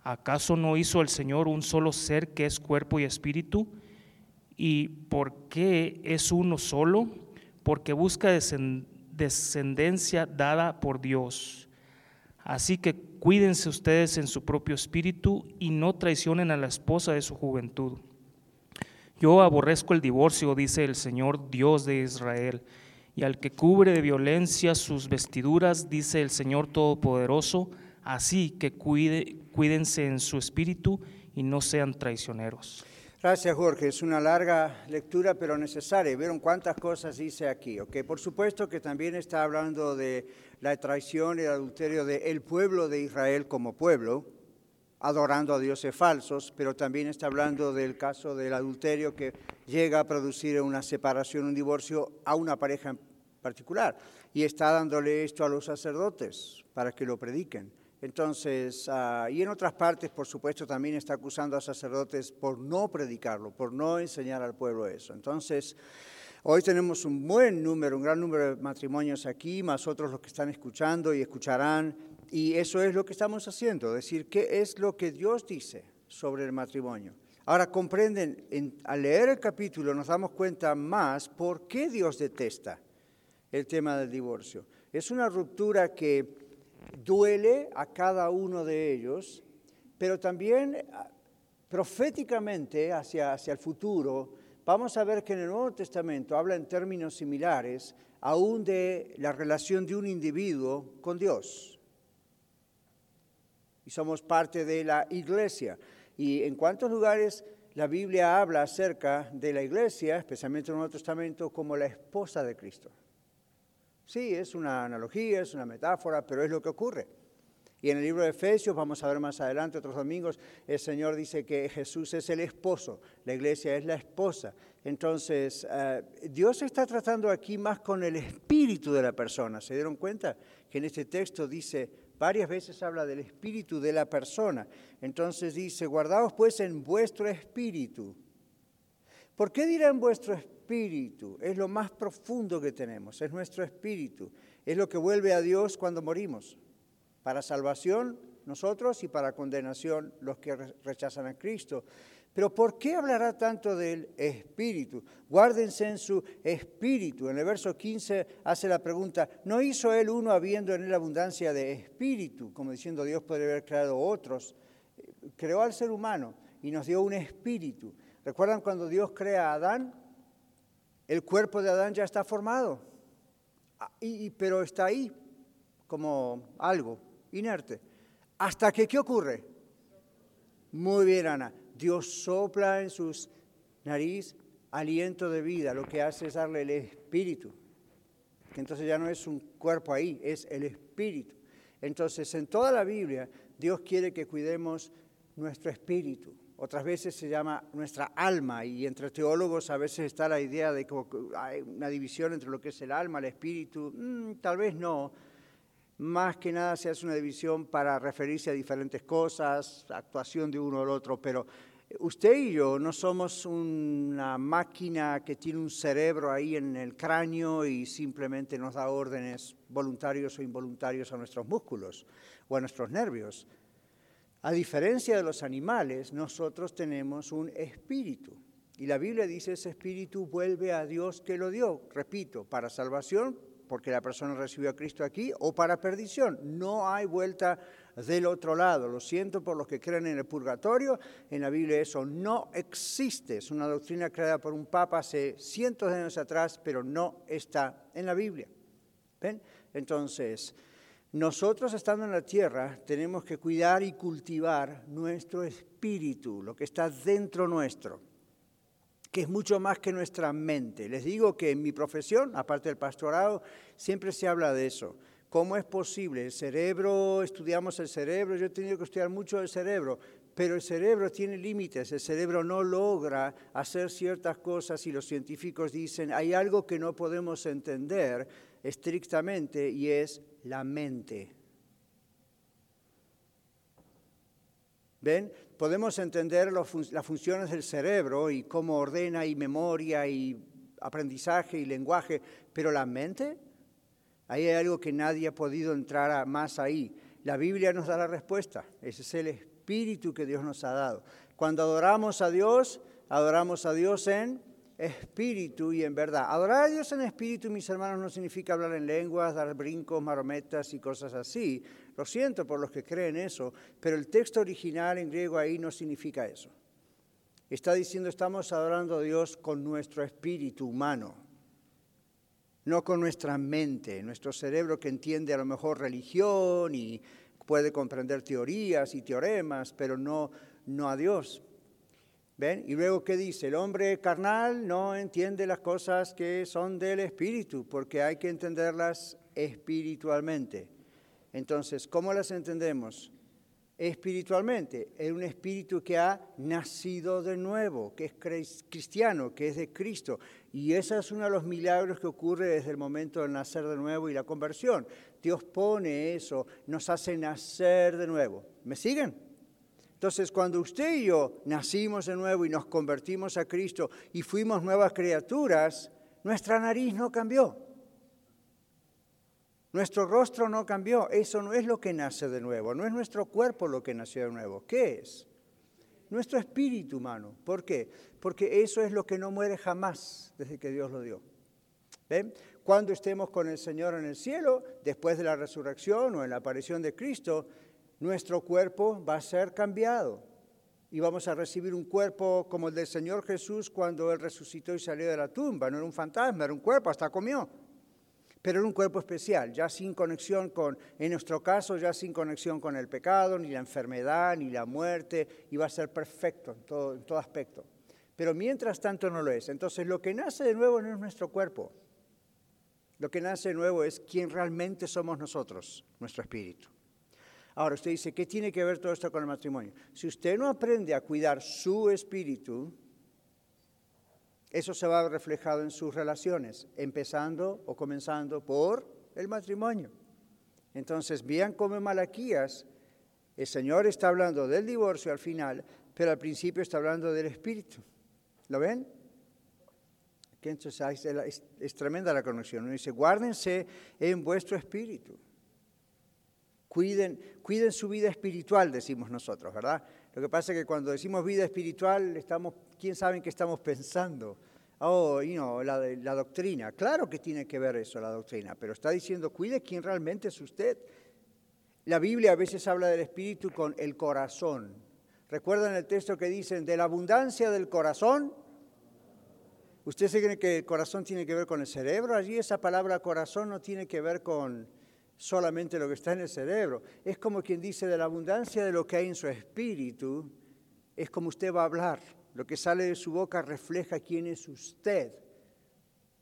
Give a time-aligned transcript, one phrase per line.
[0.03, 3.67] ¿Acaso no hizo el Señor un solo ser que es cuerpo y espíritu?
[4.57, 7.07] ¿Y por qué es uno solo?
[7.63, 11.67] Porque busca descendencia dada por Dios.
[12.43, 17.21] Así que cuídense ustedes en su propio espíritu y no traicionen a la esposa de
[17.21, 17.99] su juventud.
[19.19, 22.61] Yo aborrezco el divorcio, dice el Señor Dios de Israel,
[23.15, 27.69] y al que cubre de violencia sus vestiduras, dice el Señor Todopoderoso,
[28.03, 30.99] así que cuide, cuídense en su espíritu
[31.35, 32.83] y no sean traicioneros.
[33.23, 33.87] Gracias, Jorge.
[33.87, 36.13] Es una larga lectura, pero necesaria.
[36.17, 37.79] ¿Vieron cuántas cosas dice aquí?
[37.79, 38.03] Okay.
[38.03, 40.27] Por supuesto que también está hablando de
[40.59, 44.25] la traición y el adulterio del pueblo de Israel como pueblo,
[44.99, 49.31] adorando a dioses falsos, pero también está hablando del caso del adulterio que
[49.67, 52.99] llega a producir una separación, un divorcio a una pareja en
[53.41, 53.95] particular.
[54.33, 57.71] Y está dándole esto a los sacerdotes para que lo prediquen.
[58.03, 62.91] Entonces, ah, y en otras partes, por supuesto, también está acusando a sacerdotes por no
[62.91, 65.13] predicarlo, por no enseñar al pueblo eso.
[65.13, 65.77] Entonces,
[66.43, 70.27] hoy tenemos un buen número, un gran número de matrimonios aquí, más otros los que
[70.27, 71.95] están escuchando y escucharán.
[72.29, 76.43] Y eso es lo que estamos haciendo, decir qué es lo que Dios dice sobre
[76.43, 77.13] el matrimonio.
[77.45, 82.81] Ahora comprenden, al leer el capítulo nos damos cuenta más por qué Dios detesta
[83.49, 84.65] el tema del divorcio.
[84.91, 86.42] Es una ruptura que
[87.03, 89.43] duele a cada uno de ellos,
[89.97, 91.09] pero también ah,
[91.69, 94.33] proféticamente hacia, hacia el futuro,
[94.65, 99.33] vamos a ver que en el Nuevo Testamento habla en términos similares aún de la
[99.33, 101.79] relación de un individuo con Dios.
[103.85, 105.77] Y somos parte de la iglesia.
[106.15, 107.43] ¿Y en cuántos lugares
[107.73, 112.43] la Biblia habla acerca de la iglesia, especialmente en el Nuevo Testamento, como la esposa
[112.43, 112.91] de Cristo?
[114.05, 117.07] Sí, es una analogía, es una metáfora, pero es lo que ocurre.
[117.83, 121.17] Y en el libro de Efesios, vamos a ver más adelante, otros domingos, el Señor
[121.17, 124.53] dice que Jesús es el esposo, la iglesia es la esposa.
[124.85, 129.59] Entonces, eh, Dios está tratando aquí más con el espíritu de la persona.
[129.59, 130.37] ¿Se dieron cuenta?
[130.69, 134.65] Que en este texto dice, varias veces habla del espíritu de la persona.
[135.01, 138.15] Entonces dice, guardaos pues en vuestro espíritu.
[139.35, 140.53] ¿Por qué dirá en vuestro espíritu?
[141.41, 144.31] es lo más profundo que tenemos, es nuestro espíritu,
[144.65, 146.57] es lo que vuelve a Dios cuando morimos,
[147.21, 151.83] para salvación nosotros y para condenación los que rechazan a Cristo.
[152.33, 155.03] Pero ¿por qué hablará tanto del espíritu?
[155.29, 157.29] Guárdense en su espíritu.
[157.29, 161.53] En el verso 15 hace la pregunta, ¿no hizo él uno habiendo en él abundancia
[161.53, 162.51] de espíritu?
[162.51, 164.55] Como diciendo Dios podría haber creado otros.
[165.35, 167.93] Creó al ser humano y nos dio un espíritu.
[168.25, 169.93] ¿Recuerdan cuando Dios crea a Adán?
[171.07, 172.81] El cuerpo de Adán ya está formado,
[173.79, 175.11] ah, y, pero está ahí
[175.87, 176.97] como algo
[177.31, 177.81] inerte.
[178.37, 179.43] ¿Hasta que qué ocurre?
[180.71, 181.53] Muy bien, Ana.
[181.75, 183.29] Dios sopla en sus
[183.83, 184.35] nariz
[184.71, 185.73] aliento de vida.
[185.73, 187.53] Lo que hace es darle el espíritu.
[188.55, 191.35] Entonces ya no es un cuerpo ahí, es el espíritu.
[191.81, 194.91] Entonces en toda la Biblia Dios quiere que cuidemos
[195.35, 196.33] nuestro espíritu
[196.63, 200.87] otras veces se llama nuestra alma y entre teólogos a veces está la idea de
[200.87, 200.95] que
[201.35, 203.91] hay una división entre lo que es el alma, el espíritu.
[203.93, 205.11] Mm, tal vez no.
[205.97, 210.79] Más que nada se hace una división para referirse a diferentes cosas, actuación de uno
[210.79, 211.45] o el otro, pero
[211.99, 217.65] usted y yo no somos una máquina que tiene un cerebro ahí en el cráneo
[217.65, 222.05] y simplemente nos da órdenes voluntarios o involuntarios a nuestros músculos
[222.47, 223.45] o a nuestros nervios.
[224.45, 228.37] A diferencia de los animales, nosotros tenemos un espíritu.
[228.77, 233.39] Y la Biblia dice, ese espíritu vuelve a Dios que lo dio, repito, para salvación,
[233.69, 236.37] porque la persona recibió a Cristo aquí, o para perdición.
[236.43, 237.57] No hay vuelta
[237.95, 238.89] del otro lado.
[238.89, 243.37] Lo siento por los que creen en el purgatorio, en la Biblia eso no existe.
[243.37, 247.87] Es una doctrina creada por un papa hace cientos de años atrás, pero no está
[247.93, 248.49] en la Biblia.
[249.21, 249.41] ¿Ven?
[249.73, 250.53] Entonces,
[251.13, 256.89] nosotros estando en la tierra tenemos que cuidar y cultivar nuestro espíritu, lo que está
[256.89, 258.01] dentro nuestro.
[259.11, 260.89] que es mucho más que nuestra mente.
[260.89, 263.43] Les digo que en mi profesión, aparte del pastorado,
[263.75, 264.95] siempre se habla de eso.
[265.29, 266.25] ¿Cómo es posible?
[266.25, 269.99] El cerebro, estudiamos el cerebro, yo he tenido que estudiar mucho el cerebro,
[270.33, 275.71] pero el cerebro tiene límites, el cerebro no logra hacer ciertas cosas y los científicos
[275.71, 278.27] dicen, hay algo que no podemos entender
[278.63, 281.35] estrictamente y es la mente.
[285.01, 285.31] ¿Ven?
[285.57, 290.41] Podemos entender las funciones del cerebro y cómo ordena y memoria y
[290.79, 292.21] aprendizaje y lenguaje,
[292.53, 293.37] pero la mente,
[294.27, 296.95] ahí hay algo que nadie ha podido entrar más ahí.
[297.23, 301.03] La Biblia nos da la respuesta, ese es el espíritu que Dios nos ha dado.
[301.35, 304.41] Cuando adoramos a Dios, adoramos a Dios en
[304.85, 306.25] espíritu y en verdad.
[306.29, 310.73] Adorar a Dios en espíritu, mis hermanos, no significa hablar en lenguas, dar brincos, marometas
[310.73, 311.63] y cosas así.
[311.95, 315.71] Lo siento por los que creen eso, pero el texto original en griego ahí no
[315.71, 316.49] significa eso.
[317.49, 321.15] Está diciendo estamos adorando a Dios con nuestro espíritu humano,
[322.65, 327.01] no con nuestra mente, nuestro cerebro que entiende a lo mejor religión y
[327.45, 330.31] puede comprender teorías y teoremas, pero no,
[330.65, 331.43] no a Dios.
[332.35, 332.63] ¿Ven?
[332.67, 333.47] Y luego, ¿qué dice?
[333.47, 339.17] El hombre carnal no entiende las cosas que son del espíritu, porque hay que entenderlas
[339.35, 340.67] espiritualmente.
[341.31, 343.11] Entonces, ¿cómo las entendemos?
[343.77, 349.71] Espiritualmente, es un espíritu que ha nacido de nuevo, que es cristiano, que es de
[349.71, 350.19] Cristo.
[350.51, 353.75] Y ese es uno de los milagros que ocurre desde el momento del nacer de
[353.75, 354.87] nuevo y la conversión.
[355.21, 358.43] Dios pone eso, nos hace nacer de nuevo.
[358.63, 359.22] ¿Me siguen?
[360.03, 364.61] Entonces, cuando usted y yo nacimos de nuevo y nos convertimos a Cristo y fuimos
[364.61, 365.89] nuevas criaturas,
[366.25, 367.57] nuestra nariz no cambió.
[369.71, 371.09] Nuestro rostro no cambió.
[371.09, 372.75] Eso no es lo que nace de nuevo.
[372.75, 374.65] No es nuestro cuerpo lo que nació de nuevo.
[374.67, 375.25] ¿Qué es?
[376.09, 377.37] Nuestro espíritu humano.
[377.45, 377.89] ¿Por qué?
[378.19, 381.21] Porque eso es lo que no muere jamás desde que Dios lo dio.
[382.09, 382.33] ¿Ven?
[382.65, 386.37] Cuando estemos con el Señor en el cielo, después de la resurrección o en la
[386.37, 387.47] aparición de Cristo,
[388.03, 390.21] nuestro cuerpo va a ser cambiado
[390.91, 394.79] y vamos a recibir un cuerpo como el del Señor Jesús cuando Él resucitó y
[394.79, 395.71] salió de la tumba.
[395.71, 397.49] No era un fantasma, era un cuerpo, hasta comió.
[398.41, 402.59] Pero era un cuerpo especial, ya sin conexión con, en nuestro caso, ya sin conexión
[402.59, 406.93] con el pecado, ni la enfermedad, ni la muerte, iba a ser perfecto en todo,
[406.95, 407.63] en todo aspecto.
[408.17, 409.47] Pero mientras tanto no lo es.
[409.47, 411.71] Entonces lo que nace de nuevo no es nuestro cuerpo.
[412.99, 416.72] Lo que nace de nuevo es quién realmente somos nosotros, nuestro espíritu.
[417.55, 419.73] Ahora usted dice, ¿qué tiene que ver todo esto con el matrimonio?
[419.93, 422.73] Si usted no aprende a cuidar su espíritu,
[424.49, 429.91] eso se va a ver reflejado en sus relaciones, empezando o comenzando por el matrimonio.
[430.73, 432.65] Entonces, vean cómo en Malaquías
[433.37, 435.63] el Señor está hablando del divorcio al final,
[435.93, 437.83] pero al principio está hablando del espíritu.
[438.47, 438.87] ¿Lo ven?
[440.41, 442.63] Entonces, es, es tremenda la conexión.
[442.63, 443.65] Uno dice, guárdense
[443.99, 445.17] en vuestro espíritu.
[446.73, 449.83] Cuiden, cuiden su vida espiritual, decimos nosotros, ¿verdad?
[450.15, 453.59] Lo que pasa es que cuando decimos vida espiritual, estamos, ¿quién sabe en qué estamos
[453.59, 454.39] pensando?
[454.79, 456.71] Oh, y no, la, la doctrina.
[456.71, 460.41] Claro que tiene que ver eso, la doctrina, pero está diciendo, cuide quién realmente es
[460.41, 460.79] usted.
[461.85, 464.73] La Biblia a veces habla del espíritu con el corazón.
[465.29, 468.33] ¿Recuerdan el texto que dicen, de la abundancia del corazón?
[469.85, 472.15] ¿Usted se cree que el corazón tiene que ver con el cerebro?
[472.15, 474.67] Allí esa palabra corazón no tiene que ver con
[475.23, 476.83] solamente lo que está en el cerebro.
[477.05, 480.29] Es como quien dice, de la abundancia de lo que hay en su espíritu,
[480.97, 482.01] es como usted va a hablar.
[482.33, 485.13] Lo que sale de su boca refleja quién es usted.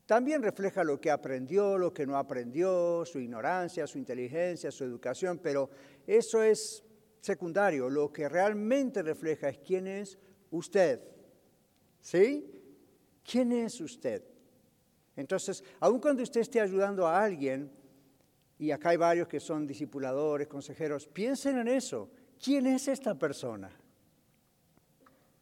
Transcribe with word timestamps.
También 0.06 0.44
refleja 0.44 0.84
lo 0.84 1.02
que 1.02 1.10
aprendió, 1.10 1.80
lo 1.80 1.92
que 1.92 2.06
no 2.06 2.16
aprendió, 2.16 3.04
su 3.04 3.20
ignorancia, 3.20 3.88
su 3.88 3.98
inteligencia, 3.98 4.70
su 4.70 4.84
educación, 4.84 5.40
pero 5.42 5.72
eso 6.06 6.44
es 6.44 6.84
secundario. 7.22 7.90
Lo 7.90 8.14
que 8.14 8.30
realmente 8.30 9.02
refleja 9.02 9.50
es 9.50 9.58
quién 9.66 9.88
es 9.88 10.20
usted. 10.52 11.02
¿Sí? 12.02 12.52
¿Quién 13.24 13.52
es 13.52 13.82
usted? 13.82 14.24
Entonces, 15.16 15.64
aun 15.80 16.00
cuando 16.00 16.22
usted 16.22 16.42
esté 16.42 16.62
ayudando 16.62 17.08
a 17.08 17.24
alguien, 17.24 17.81
y 18.62 18.70
acá 18.70 18.90
hay 18.90 18.98
varios 18.98 19.28
que 19.28 19.40
son 19.40 19.66
discipuladores, 19.66 20.48
consejeros, 20.48 21.08
piensen 21.08 21.58
en 21.58 21.68
eso. 21.68 22.12
¿Quién 22.40 22.68
es 22.68 22.88
esta 22.88 23.18
persona? 23.18 23.72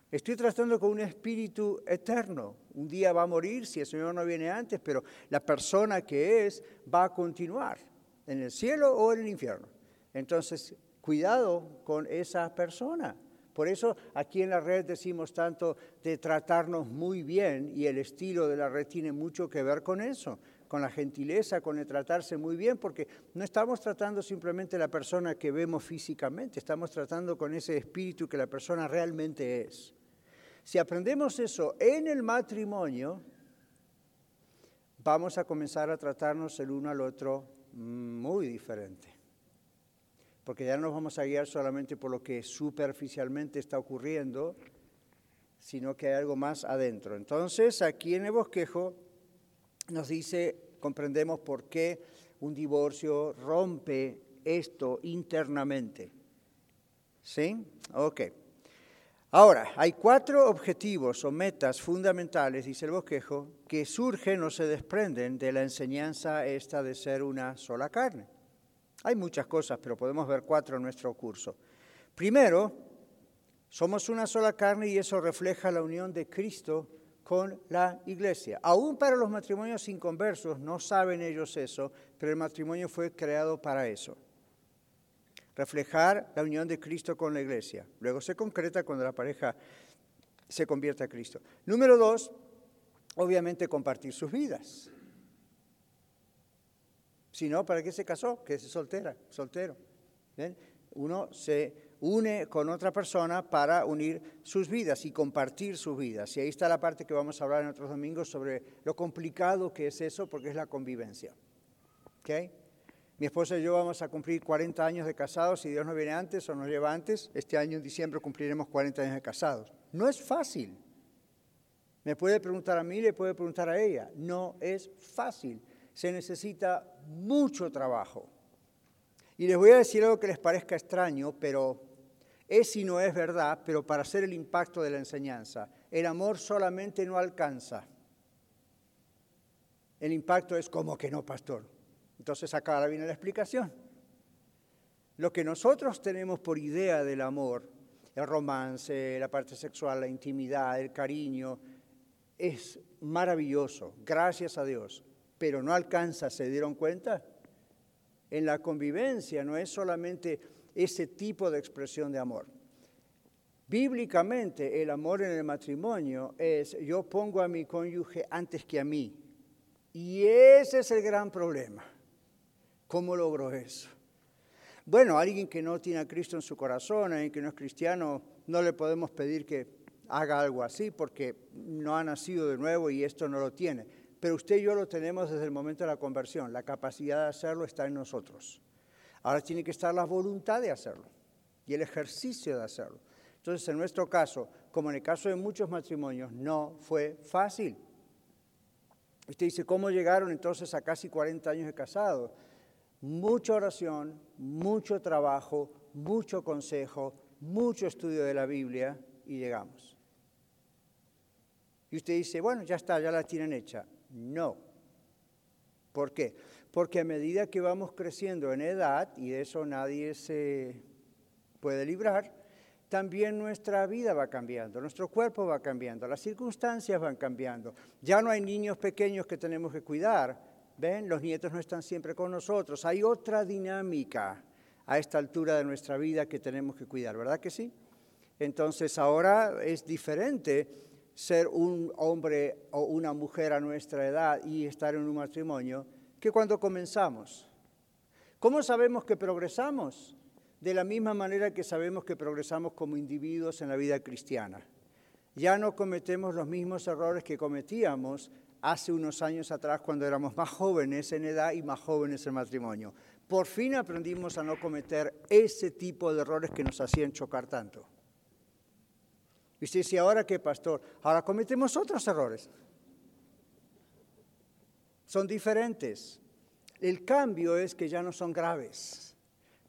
Estoy 0.10 0.38
tratando 0.38 0.80
con 0.80 0.92
un 0.92 1.02
espíritu 1.02 1.84
eterno. 1.86 2.56
Un 2.76 2.88
día 2.88 3.12
va 3.12 3.24
a 3.24 3.28
morir 3.28 3.68
si 3.68 3.82
el 3.82 3.86
Señor 3.86 4.16
no 4.16 4.24
viene 4.24 4.50
antes, 4.50 4.80
pero 4.80 5.04
la 5.28 5.42
persona 5.42 6.02
que 6.02 6.46
es 6.46 6.64
va 6.92 7.04
a 7.04 7.14
continuar 7.14 7.80
en 8.26 8.42
el 8.42 8.52
cielo 8.52 8.96
o 8.96 9.12
en 9.12 9.20
el 9.20 9.28
infierno. 9.28 9.68
Entonces, 10.14 10.74
cuidado 11.02 11.82
con 11.84 12.08
esa 12.08 12.56
persona. 12.56 13.18
Por 13.52 13.68
eso 13.68 13.98
aquí 14.14 14.44
en 14.44 14.52
la 14.52 14.62
red 14.62 14.86
decimos 14.86 15.34
tanto 15.34 15.76
de 16.02 16.18
tratarnos 16.20 16.88
muy 16.88 17.24
bien 17.24 17.70
y 17.76 17.86
el 17.86 17.98
estilo 17.98 18.48
de 18.48 18.56
la 18.56 18.70
red 18.70 18.88
tiene 18.88 19.12
mucho 19.12 19.50
que 19.50 19.62
ver 19.62 19.84
con 19.84 20.00
eso 20.00 20.40
con 20.70 20.84
la 20.84 20.92
gentileza, 20.92 21.62
con 21.62 21.80
el 21.80 21.88
tratarse 21.88 22.38
muy 22.38 22.56
bien, 22.56 22.78
porque 22.78 23.08
no 23.34 23.44
estamos 23.44 23.82
tratando 23.82 24.22
simplemente 24.22 24.78
la 24.78 24.88
persona 24.88 25.34
que 25.34 25.52
vemos 25.52 25.84
físicamente, 25.84 26.60
estamos 26.60 26.92
tratando 26.92 27.36
con 27.36 27.56
ese 27.56 27.76
espíritu 27.76 28.30
que 28.30 28.38
la 28.38 28.46
persona 28.46 28.88
realmente 28.88 29.62
es. 29.62 29.96
Si 30.64 30.78
aprendemos 30.78 31.40
eso 31.40 31.76
en 31.80 32.06
el 32.06 32.22
matrimonio, 32.22 33.20
vamos 35.04 35.40
a 35.40 35.44
comenzar 35.44 35.90
a 35.90 35.98
tratarnos 35.98 36.60
el 36.60 36.70
uno 36.70 36.92
al 36.92 37.02
otro 37.02 37.50
muy 37.74 38.48
diferente. 38.48 39.12
Porque 40.44 40.66
ya 40.66 40.78
no 40.78 40.84
nos 40.84 40.94
vamos 40.94 41.18
a 41.18 41.24
guiar 41.24 41.48
solamente 41.48 41.98
por 41.98 42.12
lo 42.12 42.22
que 42.22 42.44
superficialmente 42.44 43.58
está 43.58 43.80
ocurriendo, 43.80 44.56
sino 45.58 45.98
que 45.98 46.10
hay 46.10 46.14
algo 46.14 46.36
más 46.36 46.64
adentro. 46.64 47.16
Entonces, 47.16 47.82
aquí 47.82 48.14
en 48.14 48.28
el 48.28 48.34
bosquejo 48.34 49.09
nos 49.92 50.08
dice, 50.08 50.76
comprendemos 50.80 51.40
por 51.40 51.66
qué 51.66 52.02
un 52.42 52.54
divorcio 52.54 53.34
rompe 53.34 54.22
esto 54.44 55.00
internamente. 55.04 56.12
¿Sí? 57.22 57.66
Ok. 57.94 58.22
Ahora, 59.32 59.74
hay 59.76 59.94
cuatro 59.94 60.50
objetivos 60.50 61.24
o 61.24 61.30
metas 61.30 61.80
fundamentales, 61.80 62.66
dice 62.66 62.86
el 62.86 62.92
bosquejo, 62.92 63.48
que 63.68 63.86
surgen 63.86 64.42
o 64.42 64.50
se 64.50 64.66
desprenden 64.66 65.38
de 65.38 65.52
la 65.52 65.62
enseñanza 65.62 66.48
esta 66.48 66.82
de 66.82 66.96
ser 66.96 67.22
una 67.22 67.56
sola 67.56 67.90
carne. 67.90 68.28
Hay 69.04 69.16
muchas 69.16 69.46
cosas, 69.46 69.78
pero 69.82 69.96
podemos 69.96 70.28
ver 70.28 70.42
cuatro 70.44 70.78
en 70.78 70.84
nuestro 70.84 71.14
curso. 71.14 71.56
Primero, 72.16 72.74
somos 73.70 74.10
una 74.10 74.26
sola 74.26 74.54
carne 74.54 74.88
y 74.88 74.98
eso 74.98 75.22
refleja 75.22 75.70
la 75.70 75.84
unión 75.84 76.12
de 76.12 76.28
Cristo 76.28 76.88
con 77.30 77.62
la 77.70 78.02
iglesia. 78.08 78.60
Aún 78.64 78.98
para 78.98 79.16
los 79.16 79.30
matrimonios 79.30 79.88
inconversos, 79.88 80.58
no 80.58 80.80
saben 80.80 81.22
ellos 81.22 81.56
eso, 81.58 81.92
pero 82.18 82.32
el 82.32 82.36
matrimonio 82.36 82.90
fue 82.90 83.12
creado 83.12 83.62
para 83.62 83.88
eso 83.88 84.18
reflejar 85.56 86.32
la 86.36 86.42
unión 86.42 86.68
de 86.68 86.80
Cristo 86.80 87.16
con 87.16 87.32
la 87.32 87.42
iglesia. 87.42 87.86
Luego 88.00 88.20
se 88.20 88.34
concreta 88.34 88.84
cuando 88.84 89.04
la 89.04 89.12
pareja 89.12 89.56
se 90.48 90.66
convierte 90.66 91.04
a 91.04 91.08
Cristo. 91.08 91.40
Número 91.68 92.00
dos, 92.00 92.32
obviamente 93.18 93.68
compartir 93.68 94.12
sus 94.12 94.32
vidas. 94.32 94.90
Si 97.32 97.48
no, 97.48 97.64
¿para 97.64 97.84
qué 97.84 97.92
se 97.92 98.04
casó? 98.04 98.44
Que 98.44 98.56
es 98.56 98.64
soltera, 98.64 99.16
soltero. 99.30 99.78
Uno 100.96 101.32
se 101.32 101.89
une 102.02 102.48
con 102.48 102.70
otra 102.70 102.92
persona 102.92 103.48
para 103.48 103.86
unir 103.86 104.40
sus 104.44 104.68
vidas 104.68 105.06
y 105.06 105.12
compartir 105.12 105.78
sus 105.78 105.98
vidas. 105.98 106.36
Y 106.38 106.42
ahí 106.42 106.50
está 106.50 106.70
la 106.70 106.80
parte 106.80 107.06
que 107.06 107.14
vamos 107.14 107.42
a 107.42 107.44
hablar 107.44 107.64
en 107.64 107.70
otros 107.70 107.90
domingos 107.90 108.30
sobre 108.30 108.64
lo 108.84 108.96
complicado 108.96 109.74
que 109.74 109.88
es 109.88 110.02
eso, 110.02 110.28
porque 110.28 110.50
es 110.50 110.56
la 110.56 110.66
convivencia. 110.66 111.36
¿Okay? 112.22 112.52
Mi 113.18 113.26
esposa 113.26 113.58
y 113.58 113.64
yo 113.64 113.74
vamos 113.74 114.02
a 114.02 114.08
cumplir 114.08 114.42
40 114.42 114.86
años 114.86 115.06
de 115.06 115.14
casados, 115.14 115.60
si 115.60 115.70
Dios 115.70 115.86
nos 115.86 115.96
viene 115.96 116.14
antes 116.14 116.48
o 116.48 116.56
nos 116.56 116.68
lleva 116.68 116.94
antes. 116.94 117.30
Este 117.34 117.58
año 117.58 117.78
en 117.78 117.84
diciembre 117.84 118.20
cumpliremos 118.22 118.68
40 118.68 119.02
años 119.02 119.16
de 119.16 119.22
casados. 119.22 119.74
No 119.92 120.08
es 120.08 120.22
fácil. 120.22 120.78
Me 122.06 122.16
puede 122.16 122.40
preguntar 122.40 122.78
a 122.78 122.84
mí, 122.84 123.02
le 123.02 123.12
puede 123.12 123.34
preguntar 123.34 123.68
a 123.68 123.80
ella. 123.80 124.10
No 124.16 124.56
es 124.62 124.90
fácil. 125.14 125.62
Se 125.94 126.14
necesita 126.14 126.96
mucho 127.08 127.70
trabajo. 127.70 128.30
Y 129.38 129.48
les 129.48 129.58
voy 129.58 129.72
a 129.72 129.78
decir 129.78 130.04
algo 130.04 130.20
que 130.20 130.28
les 130.28 130.40
parezca 130.40 130.76
extraño, 130.76 131.34
pero 131.38 131.89
es 132.50 132.76
y 132.76 132.84
no 132.84 133.00
es 133.00 133.14
verdad, 133.14 133.62
pero 133.64 133.86
para 133.86 134.02
hacer 134.02 134.24
el 134.24 134.34
impacto 134.34 134.82
de 134.82 134.90
la 134.90 134.98
enseñanza, 134.98 135.70
el 135.92 136.08
amor 136.08 136.40
solamente 136.40 137.06
no 137.06 137.18
alcanza. 137.18 137.88
El 140.00 140.12
impacto 140.12 140.58
es 140.58 140.68
como 140.68 140.98
que 140.98 141.12
no, 141.12 141.24
pastor. 141.24 141.70
Entonces 142.18 142.52
acá 142.56 142.86
viene 142.88 143.06
la 143.06 143.14
explicación. 143.14 143.72
Lo 145.18 145.32
que 145.32 145.44
nosotros 145.44 146.02
tenemos 146.02 146.40
por 146.40 146.58
idea 146.58 147.04
del 147.04 147.22
amor, 147.22 147.70
el 148.16 148.26
romance, 148.26 149.20
la 149.20 149.30
parte 149.30 149.56
sexual, 149.56 150.00
la 150.00 150.08
intimidad, 150.08 150.80
el 150.80 150.92
cariño, 150.92 151.60
es 152.38 152.80
maravilloso, 153.02 153.94
gracias 154.06 154.58
a 154.58 154.64
Dios, 154.64 155.04
pero 155.38 155.62
no 155.62 155.74
alcanza, 155.74 156.30
¿se 156.30 156.50
dieron 156.50 156.74
cuenta? 156.74 157.24
En 158.32 158.46
la 158.46 158.60
convivencia 158.60 159.44
no 159.44 159.58
es 159.58 159.70
solamente 159.70 160.40
ese 160.76 161.08
tipo 161.08 161.50
de 161.50 161.60
expresión 161.60 162.12
de 162.12 162.20
amor. 162.20 162.48
Bíblicamente 163.68 164.82
el 164.82 164.90
amor 164.90 165.22
en 165.22 165.32
el 165.32 165.44
matrimonio 165.44 166.34
es 166.38 166.76
yo 166.82 167.04
pongo 167.04 167.42
a 167.42 167.48
mi 167.48 167.66
cónyuge 167.66 168.26
antes 168.30 168.66
que 168.66 168.80
a 168.80 168.84
mí. 168.84 169.16
Y 169.94 170.24
ese 170.24 170.80
es 170.80 170.92
el 170.92 171.04
gran 171.04 171.30
problema. 171.30 171.84
¿Cómo 172.88 173.16
logró 173.16 173.52
eso? 173.52 173.90
Bueno, 174.86 175.20
alguien 175.20 175.48
que 175.48 175.62
no 175.62 175.80
tiene 175.80 176.00
a 176.00 176.08
Cristo 176.08 176.36
en 176.36 176.42
su 176.42 176.58
corazón, 176.58 177.14
alguien 177.14 177.32
que 177.32 177.42
no 177.42 177.50
es 177.50 177.54
cristiano, 177.54 178.24
no 178.48 178.64
le 178.64 178.74
podemos 178.74 179.12
pedir 179.12 179.46
que 179.46 179.68
haga 180.08 180.40
algo 180.40 180.64
así 180.64 180.90
porque 180.90 181.36
no 181.54 181.96
ha 181.96 182.04
nacido 182.04 182.48
de 182.48 182.58
nuevo 182.58 182.90
y 182.90 183.04
esto 183.04 183.30
no 183.30 183.40
lo 183.40 183.54
tiene. 183.54 183.86
Pero 184.20 184.34
usted 184.34 184.58
y 184.58 184.64
yo 184.64 184.74
lo 184.74 184.88
tenemos 184.88 185.30
desde 185.30 185.46
el 185.46 185.52
momento 185.52 185.84
de 185.84 185.90
la 185.90 185.98
conversión. 185.98 186.52
La 186.52 186.64
capacidad 186.64 187.24
de 187.24 187.30
hacerlo 187.30 187.66
está 187.66 187.86
en 187.86 187.94
nosotros. 187.94 188.62
Ahora 189.30 189.42
tiene 189.42 189.64
que 189.64 189.70
estar 189.70 189.94
la 189.94 190.06
voluntad 190.06 190.60
de 190.60 190.72
hacerlo 190.72 191.06
y 191.68 191.76
el 191.76 191.84
ejercicio 191.84 192.58
de 192.58 192.64
hacerlo. 192.64 193.00
Entonces, 193.36 193.68
en 193.70 193.78
nuestro 193.78 194.10
caso, 194.10 194.50
como 194.72 194.90
en 194.90 194.96
el 194.96 195.04
caso 195.04 195.30
de 195.30 195.36
muchos 195.36 195.70
matrimonios, 195.70 196.32
no 196.32 196.78
fue 196.80 197.20
fácil. 197.24 197.78
Usted 199.28 199.46
dice, 199.46 199.66
¿cómo 199.66 199.92
llegaron 199.92 200.32
entonces 200.32 200.74
a 200.74 200.82
casi 200.82 201.10
40 201.10 201.48
años 201.52 201.68
de 201.68 201.76
casado? 201.76 202.34
mucha 203.02 203.54
oración, 203.54 204.20
mucho 204.38 205.00
trabajo, 205.00 205.70
mucho 205.94 206.44
consejo, 206.44 207.14
mucho 207.40 207.86
estudio 207.86 208.24
de 208.24 208.34
la 208.34 208.48
Biblia 208.48 209.00
y 209.28 209.38
llegamos. 209.38 209.96
Y 211.92 211.98
usted 211.98 212.14
dice, 212.14 212.42
bueno, 212.42 212.64
ya 212.64 212.78
está, 212.78 213.00
ya 213.00 213.12
la 213.12 213.22
tienen 213.22 213.54
hecha. 213.54 213.86
No. 214.10 214.69
¿Por 215.92 216.14
qué? 216.14 216.36
Porque 216.72 217.00
a 217.00 217.04
medida 217.04 217.48
que 217.48 217.62
vamos 217.62 217.94
creciendo 217.94 218.54
en 218.54 218.62
edad, 218.62 219.10
y 219.18 219.30
de 219.30 219.42
eso 219.42 219.66
nadie 219.66 220.14
se 220.14 220.82
puede 221.60 221.86
librar, 221.86 222.32
también 222.90 223.38
nuestra 223.38 223.86
vida 223.86 224.14
va 224.14 224.28
cambiando, 224.28 224.82
nuestro 224.82 225.08
cuerpo 225.08 225.46
va 225.46 225.60
cambiando, 225.60 226.08
las 226.08 226.22
circunstancias 226.22 227.00
van 227.00 227.16
cambiando. 227.16 227.74
Ya 228.02 228.22
no 228.22 228.30
hay 228.30 228.42
niños 228.42 228.78
pequeños 228.78 229.28
que 229.28 229.38
tenemos 229.38 229.72
que 229.72 229.82
cuidar, 229.82 230.50
¿Ven? 230.80 231.10
Los 231.10 231.22
nietos 231.22 231.52
no 231.52 231.60
están 231.60 231.84
siempre 231.84 232.16
con 232.16 232.32
nosotros. 232.32 232.86
Hay 232.86 233.04
otra 233.04 233.44
dinámica 233.44 234.42
a 234.86 234.98
esta 234.98 235.18
altura 235.18 235.58
de 235.58 235.66
nuestra 235.66 235.98
vida 235.98 236.26
que 236.26 236.40
tenemos 236.40 236.74
que 236.78 236.86
cuidar, 236.86 237.18
¿verdad 237.18 237.38
que 237.38 237.50
sí? 237.50 237.74
Entonces 238.40 238.98
ahora 238.98 239.62
es 239.62 239.86
diferente 239.86 240.89
ser 241.20 241.50
un 241.50 241.92
hombre 241.98 242.70
o 242.72 242.84
una 242.84 243.12
mujer 243.12 243.52
a 243.52 243.60
nuestra 243.60 244.08
edad 244.08 244.42
y 244.46 244.66
estar 244.66 244.96
en 244.96 245.02
un 245.02 245.16
matrimonio 245.16 245.86
que 246.18 246.32
cuando 246.32 246.58
comenzamos. 246.58 247.46
¿Cómo 248.40 248.64
sabemos 248.64 249.04
que 249.04 249.18
progresamos? 249.18 250.16
De 250.62 250.74
la 250.74 250.86
misma 250.86 251.14
manera 251.14 251.54
que 251.54 251.66
sabemos 251.66 252.06
que 252.06 252.16
progresamos 252.16 252.72
como 252.72 252.96
individuos 252.96 253.62
en 253.62 253.68
la 253.68 253.76
vida 253.76 254.00
cristiana. 254.00 254.66
Ya 255.36 255.58
no 255.58 255.76
cometemos 255.76 256.34
los 256.34 256.48
mismos 256.48 256.88
errores 256.88 257.26
que 257.26 257.38
cometíamos 257.38 258.32
hace 258.62 258.94
unos 258.94 259.22
años 259.22 259.52
atrás 259.52 259.82
cuando 259.82 260.08
éramos 260.08 260.38
más 260.38 260.50
jóvenes 260.50 261.12
en 261.12 261.26
edad 261.26 261.52
y 261.52 261.62
más 261.62 261.82
jóvenes 261.82 262.26
en 262.28 262.36
matrimonio. 262.36 262.94
Por 263.28 263.46
fin 263.46 263.76
aprendimos 263.76 264.38
a 264.38 264.44
no 264.44 264.58
cometer 264.58 265.22
ese 265.30 265.72
tipo 265.72 266.14
de 266.14 266.22
errores 266.22 266.52
que 266.52 266.64
nos 266.64 266.80
hacían 266.80 267.12
chocar 267.12 267.46
tanto. 267.46 267.99
Y 269.60 269.66
usted 269.66 269.82
dice, 269.82 270.00
¿ahora 270.00 270.26
qué, 270.26 270.40
pastor? 270.40 270.82
Ahora 271.04 271.24
cometemos 271.24 271.76
otros 271.76 272.08
errores. 272.08 272.50
Son 275.06 275.28
diferentes. 275.28 276.20
El 276.80 277.04
cambio 277.04 277.58
es 277.58 277.76
que 277.76 277.90
ya 277.90 278.02
no 278.02 278.12
son 278.12 278.32
graves. 278.32 279.18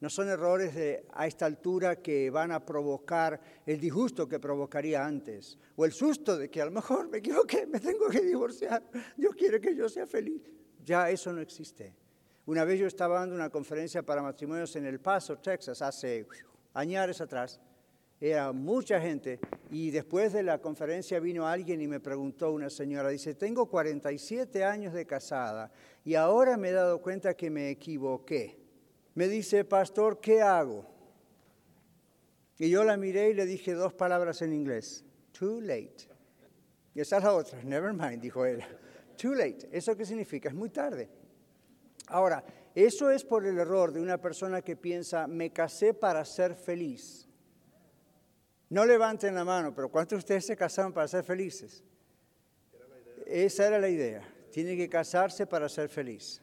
No 0.01 0.09
son 0.09 0.29
errores 0.29 1.05
a 1.13 1.27
esta 1.27 1.45
altura 1.45 1.97
que 1.97 2.31
van 2.31 2.53
a 2.53 2.65
provocar 2.65 3.41
el 3.67 3.79
disgusto 3.79 4.27
que 4.27 4.41
provocaría 4.41 5.05
antes, 5.05 5.59
o 5.77 5.85
el 5.85 5.93
susto 5.93 6.39
de 6.39 6.49
que 6.49 6.63
a 6.63 6.65
lo 6.65 6.71
mejor 6.71 7.09
me 7.11 7.19
equivoqué, 7.19 7.67
me 7.67 7.81
tengo 7.81 8.09
que 8.09 8.23
divorciar, 8.23 8.83
Dios 9.15 9.35
quiere 9.35 9.61
que 9.61 9.77
yo 9.77 9.91
sea 9.91 10.07
feliz. 10.07 10.43
Ya 10.83 11.11
eso 11.11 11.33
no 11.35 11.43
existe. 11.43 11.95
Una 12.47 12.65
vez 12.65 12.81
yo 12.81 12.87
estaba 12.87 13.21
dando 13.21 13.35
una 13.35 13.51
conferencia 13.51 14.03
para 14.03 14.23
matrimonios 14.23 14.75
en 14.77 14.87
El 14.87 15.01
Paso, 15.01 15.37
Texas, 15.39 15.83
hace 15.83 16.27
años 16.73 17.21
atrás. 17.21 17.61
Era 18.21 18.53
mucha 18.53 19.01
gente 19.01 19.41
y 19.71 19.91
después 19.91 20.33
de 20.33 20.43
la 20.43 20.59
conferencia 20.59 21.19
vino 21.21 21.47
alguien 21.47 21.81
y 21.81 21.89
me 21.89 22.01
preguntó 22.01 22.53
una 22.53 22.69
señora, 22.69 23.09
dice, 23.09 23.35
tengo 23.35 23.67
47 23.67 24.63
años 24.63 24.93
de 24.93 25.07
casada 25.07 25.73
y 26.05 26.15
ahora 26.15 26.57
me 26.57 26.69
he 26.69 26.73
dado 26.73 27.01
cuenta 27.01 27.35
que 27.35 27.49
me 27.49 27.71
equivoqué 27.71 28.61
me 29.15 29.29
dice, 29.29 29.65
pastor, 29.65 30.21
¿qué 30.21 30.41
hago? 30.41 30.87
Y 32.59 32.71
yo 32.71 32.85
la 32.85 32.97
miré 32.97 33.31
y 33.31 33.35
le 33.35 33.47
dije 33.47 33.73
dos 33.73 33.93
palabras 33.93 34.43
en 34.43 34.53
inglés, 34.53 35.05
too 35.33 35.61
late. 35.61 36.09
Y 36.95 37.01
esa 37.01 37.19
es 37.19 37.25
la 37.25 37.35
otra, 37.35 37.63
never 37.63 37.93
mind, 37.93 38.21
dijo 38.21 38.45
él. 38.45 38.63
Too 39.17 39.35
late. 39.35 39.69
¿Eso 39.71 39.97
qué 39.97 40.05
significa? 40.05 40.49
Es 40.49 40.55
muy 40.55 40.71
tarde. 40.71 41.09
Ahora, 42.07 42.45
eso 42.75 43.11
es 43.11 43.25
por 43.25 43.47
el 43.47 43.59
error 43.59 43.93
de 43.93 44.01
una 44.01 44.19
persona 44.19 44.63
que 44.63 44.77
piensa, 44.77 45.27
me 45.27 45.53
casé 45.53 45.95
para 45.95 46.25
ser 46.25 46.55
feliz. 46.55 47.29
No 48.71 48.87
levanten 48.87 49.35
la 49.35 49.45
mano, 49.45 49.75
pero 49.75 49.89
¿cuántos 49.89 50.17
de 50.17 50.19
ustedes 50.21 50.47
se 50.47 50.57
casaron 50.57 50.93
para 50.93 51.09
ser 51.09 51.25
felices? 51.25 51.83
Esa 53.27 53.67
era 53.67 53.79
la 53.79 53.89
idea. 53.89 54.23
Tiene 54.53 54.77
que 54.77 54.89
casarse 54.89 55.47
para 55.47 55.69
ser 55.69 55.89
feliz. 55.89 56.41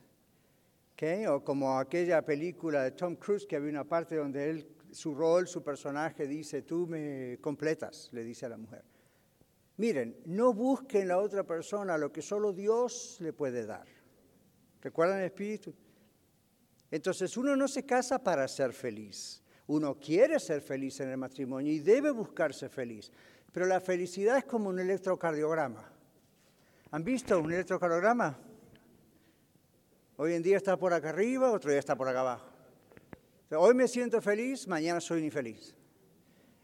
O 1.30 1.44
como 1.44 1.78
aquella 1.78 2.22
película 2.24 2.84
de 2.84 2.92
Tom 2.92 3.16
Cruise 3.16 3.46
que 3.46 3.56
había 3.56 3.70
una 3.70 3.84
parte 3.84 4.16
donde 4.16 4.50
él, 4.50 4.68
su 4.92 5.14
rol, 5.14 5.48
su 5.48 5.64
personaje 5.64 6.28
dice, 6.28 6.64
tú 6.64 6.88
me 6.88 7.38
completas, 7.40 8.10
le 8.12 8.24
dice 8.24 8.46
a 8.46 8.50
la 8.50 8.58
mujer. 8.58 8.84
Miren, 9.78 10.18
no 10.26 10.54
busquen 10.54 11.04
en 11.04 11.08
la 11.10 11.20
otra 11.20 11.44
persona 11.44 11.98
lo 11.98 12.12
que 12.12 12.22
solo 12.22 12.52
Dios 12.52 13.18
le 13.22 13.32
puede 13.32 13.66
dar. 13.66 13.86
¿Recuerdan 14.82 15.20
el 15.20 15.26
Espíritu? 15.26 15.74
Entonces 16.90 17.38
uno 17.38 17.56
no 17.56 17.68
se 17.68 17.86
casa 17.86 18.22
para 18.22 18.48
ser 18.48 18.74
feliz. 18.74 19.44
Uno 19.68 19.96
quiere 19.96 20.40
ser 20.40 20.62
feliz 20.62 21.00
en 21.02 21.10
el 21.10 21.18
matrimonio 21.18 21.72
y 21.72 21.80
debe 21.80 22.12
buscarse 22.12 22.70
feliz. 22.70 23.12
Pero 23.52 23.66
la 23.66 23.82
felicidad 23.82 24.38
es 24.38 24.46
como 24.46 24.70
un 24.70 24.80
electrocardiograma. 24.80 25.84
¿Han 26.92 27.04
visto 27.04 27.40
un 27.40 27.52
electrocardiograma? 27.52 28.38
Hoy 30.18 30.34
en 30.34 30.42
día 30.42 30.58
está 30.58 30.78
por 30.78 30.94
acá 30.94 31.10
arriba, 31.10 31.52
otro 31.52 31.70
día 31.70 31.80
está 31.80 31.96
por 31.96 32.08
acá 32.08 32.22
abajo. 32.22 32.50
Hoy 33.52 33.76
me 33.76 33.88
siento 33.88 34.22
feliz, 34.22 34.68
mañana 34.68 35.00
soy 35.00 35.24
infeliz. 35.24 35.76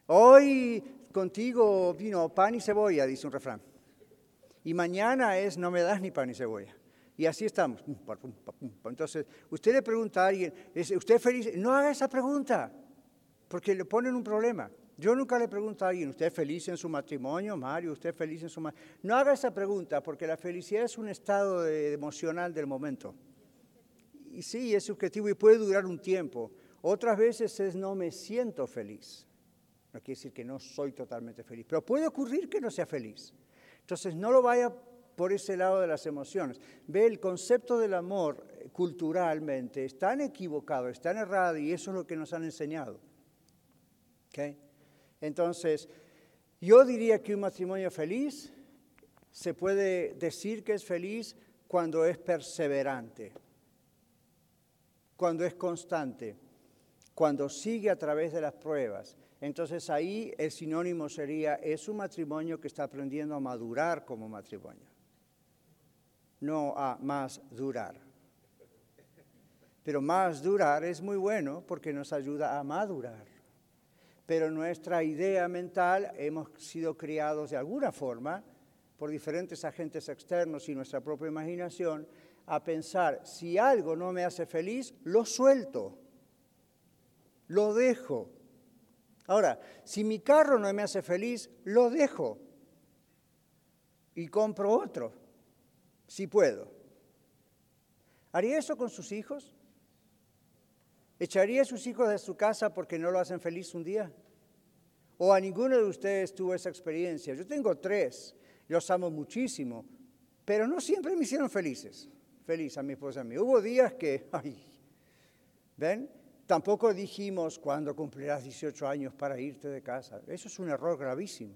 Hoy 0.08 0.84
contigo 1.12 1.94
vino 1.94 2.28
pan 2.30 2.56
y 2.56 2.62
cebolla, 2.62 3.06
dice 3.06 3.28
un 3.28 3.34
refrán. 3.34 3.62
Y 4.64 4.74
mañana 4.74 5.38
es 5.38 5.58
no 5.58 5.72
me 5.72 5.82
das 5.82 6.02
ni 6.02 6.12
pan 6.12 6.28
ni 6.28 6.34
cebolla. 6.34 6.76
Y 7.16 7.26
así 7.26 7.46
estamos. 7.46 7.84
Entonces, 8.86 9.26
usted 9.50 9.74
le 9.74 9.82
pregunta 9.82 10.24
a 10.24 10.28
alguien, 10.28 10.54
¿usted 10.76 11.16
es 11.16 11.22
feliz? 11.22 11.56
No 11.56 11.74
haga 11.74 11.92
esa 11.92 12.08
pregunta, 12.10 12.72
porque 13.54 13.76
le 13.76 13.86
ponen 13.86 14.16
un 14.16 14.24
problema. 14.24 14.68
Yo 14.98 15.14
nunca 15.14 15.38
le 15.38 15.48
pregunto 15.48 15.86
a 15.86 15.90
alguien, 15.90 16.10
¿usted 16.10 16.26
es 16.26 16.34
feliz 16.34 16.68
en 16.70 16.76
su 16.76 16.90
matrimonio, 16.90 17.56
Mario? 17.56 17.92
¿Usted 17.92 18.10
es 18.10 18.16
feliz 18.16 18.42
en 18.42 18.50
su 18.50 18.60
matrimonio? 18.60 18.98
No 19.04 19.16
haga 19.16 19.32
esa 19.32 19.54
pregunta, 19.54 20.02
porque 20.02 20.26
la 20.26 20.38
felicidad 20.38 20.86
es 20.86 20.98
un 20.98 21.08
estado 21.08 21.68
emocional 21.68 22.52
del 22.52 22.66
momento. 22.66 23.14
Y 24.32 24.42
sí, 24.42 24.74
es 24.74 24.86
subjetivo 24.86 25.30
y 25.30 25.36
puede 25.36 25.60
durar 25.60 25.86
un 25.86 26.00
tiempo. 26.00 26.52
Otras 26.82 27.16
veces 27.16 27.60
es 27.60 27.76
no 27.76 27.94
me 27.94 28.12
siento 28.12 28.66
feliz. 28.66 29.28
No 29.94 30.00
quiere 30.00 30.18
decir 30.18 30.34
que 30.34 30.44
no 30.44 30.58
soy 30.58 30.94
totalmente 30.94 31.44
feliz, 31.44 31.68
pero 31.70 31.86
puede 31.86 32.08
ocurrir 32.08 32.50
que 32.50 32.60
no 32.60 32.72
sea 32.72 32.88
feliz. 32.88 33.36
Entonces, 33.82 34.16
no 34.16 34.32
lo 34.32 34.42
vaya 34.42 34.74
por 35.16 35.32
ese 35.32 35.56
lado 35.58 35.80
de 35.80 35.86
las 35.86 36.08
emociones. 36.08 36.60
Ve, 36.88 37.06
el 37.06 37.20
concepto 37.20 37.78
del 37.78 37.94
amor 37.94 38.48
eh, 38.50 38.70
culturalmente 38.72 39.86
es 39.86 40.00
tan 40.00 40.22
equivocado, 40.22 40.90
es 40.90 41.00
tan 41.00 41.18
errado 41.18 41.56
y 41.60 41.72
eso 41.72 41.92
es 41.92 41.98
lo 41.98 42.08
que 42.08 42.16
nos 42.16 42.34
han 42.34 42.46
enseñado. 42.46 43.13
¿Okay? 44.34 44.58
Entonces, 45.22 45.88
yo 46.60 46.84
diría 46.84 47.22
que 47.22 47.36
un 47.36 47.42
matrimonio 47.42 47.92
feliz 47.92 48.52
se 49.30 49.54
puede 49.54 50.16
decir 50.16 50.64
que 50.64 50.74
es 50.74 50.84
feliz 50.84 51.36
cuando 51.68 52.04
es 52.04 52.18
perseverante, 52.18 53.32
cuando 55.16 55.46
es 55.46 55.54
constante, 55.54 56.36
cuando 57.14 57.48
sigue 57.48 57.92
a 57.92 57.96
través 57.96 58.34
de 58.34 58.42
las 58.42 58.54
pruebas. 58.54 59.16
Entonces 59.40 59.88
ahí 59.92 60.34
el 60.38 60.52
sinónimo 60.52 61.10
sería, 61.10 61.56
es 61.56 61.88
un 61.88 61.98
matrimonio 61.98 62.60
que 62.60 62.70
está 62.70 62.86
aprendiendo 62.86 63.36
a 63.36 63.40
madurar 63.40 64.04
como 64.04 64.28
matrimonio, 64.28 64.88
no 66.40 66.74
a 66.76 66.98
más 67.00 67.40
durar. 67.52 68.02
Pero 69.84 70.02
más 70.02 70.42
durar 70.42 70.84
es 70.86 71.02
muy 71.02 71.18
bueno 71.18 71.64
porque 71.68 71.94
nos 71.94 72.14
ayuda 72.14 72.58
a 72.58 72.64
madurar. 72.64 73.33
Pero 74.26 74.50
nuestra 74.52 75.04
idea 75.04 75.48
mental 75.48 76.12
hemos 76.16 76.50
sido 76.58 76.98
criados 76.98 77.52
de 77.52 77.58
alguna 77.58 77.92
forma 77.92 78.44
por 78.98 79.10
diferentes 79.10 79.66
agentes 79.66 80.08
externos 80.10 80.70
y 80.70 80.76
nuestra 80.76 81.02
propia 81.02 81.28
imaginación 81.28 82.08
a 82.46 82.64
pensar, 82.64 83.26
si 83.26 83.58
algo 83.58 83.96
no 83.96 84.12
me 84.12 84.24
hace 84.24 84.46
feliz, 84.46 84.94
lo 85.04 85.26
suelto, 85.26 85.98
lo 87.48 87.74
dejo 87.74 88.30
Ahora, 89.28 89.60
si 89.84 90.04
mi 90.04 90.20
carro 90.20 90.60
no 90.60 90.72
me 90.74 90.84
hace 90.84 91.02
feliz, 91.02 91.50
lo 91.64 91.90
dejo 91.90 92.40
y 94.16 94.28
compro 94.28 94.72
otro, 94.72 95.14
si 96.08 96.28
puedo. 96.28 96.72
¿Haría 98.34 98.58
eso 98.58 98.76
con 98.76 98.90
sus 98.90 99.12
hijos? 99.12 99.56
¿Echaría 101.24 101.62
a 101.62 101.66
sus 101.66 101.88
hijos 101.88 102.10
de 102.10 102.18
su 102.18 102.36
casa 102.36 102.74
porque 102.74 103.00
no 103.00 103.10
lo 103.10 103.18
hacen 103.18 103.40
feliz 103.40 103.74
un 103.76 103.82
día? 103.82 104.12
¿O 105.18 105.32
a 105.32 105.40
ninguno 105.40 105.78
de 105.78 105.86
ustedes 105.86 106.36
tuvo 106.36 106.54
esa 106.54 106.68
experiencia? 106.68 107.34
Yo 107.34 107.48
tengo 107.48 107.78
tres, 107.78 108.36
los 108.68 108.92
amo 108.92 109.10
muchísimo, 109.10 109.86
pero 110.44 110.68
no 110.68 110.82
siempre 110.82 111.16
me 111.16 111.24
hicieron 111.24 111.50
felices. 111.50 112.10
Feliz 112.44 112.78
a 112.78 112.84
mi 112.84 112.92
esposa 112.92 113.20
y 113.20 113.22
a 113.22 113.24
mí. 113.24 113.38
Hubo 113.38 113.62
días 113.62 113.94
que, 113.94 114.28
ay, 114.34 114.62
¿ven? 115.78 116.12
Tampoco 116.46 116.94
dijimos 116.94 117.58
cuando 117.58 117.96
cumplirás 117.96 118.44
18 118.44 118.86
años 118.86 119.14
para 119.14 119.40
irte 119.40 119.70
de 119.70 119.82
casa. 119.82 120.22
Eso 120.28 120.50
es 120.50 120.60
un 120.60 120.72
error 120.72 120.98
gravísimo. 120.98 121.56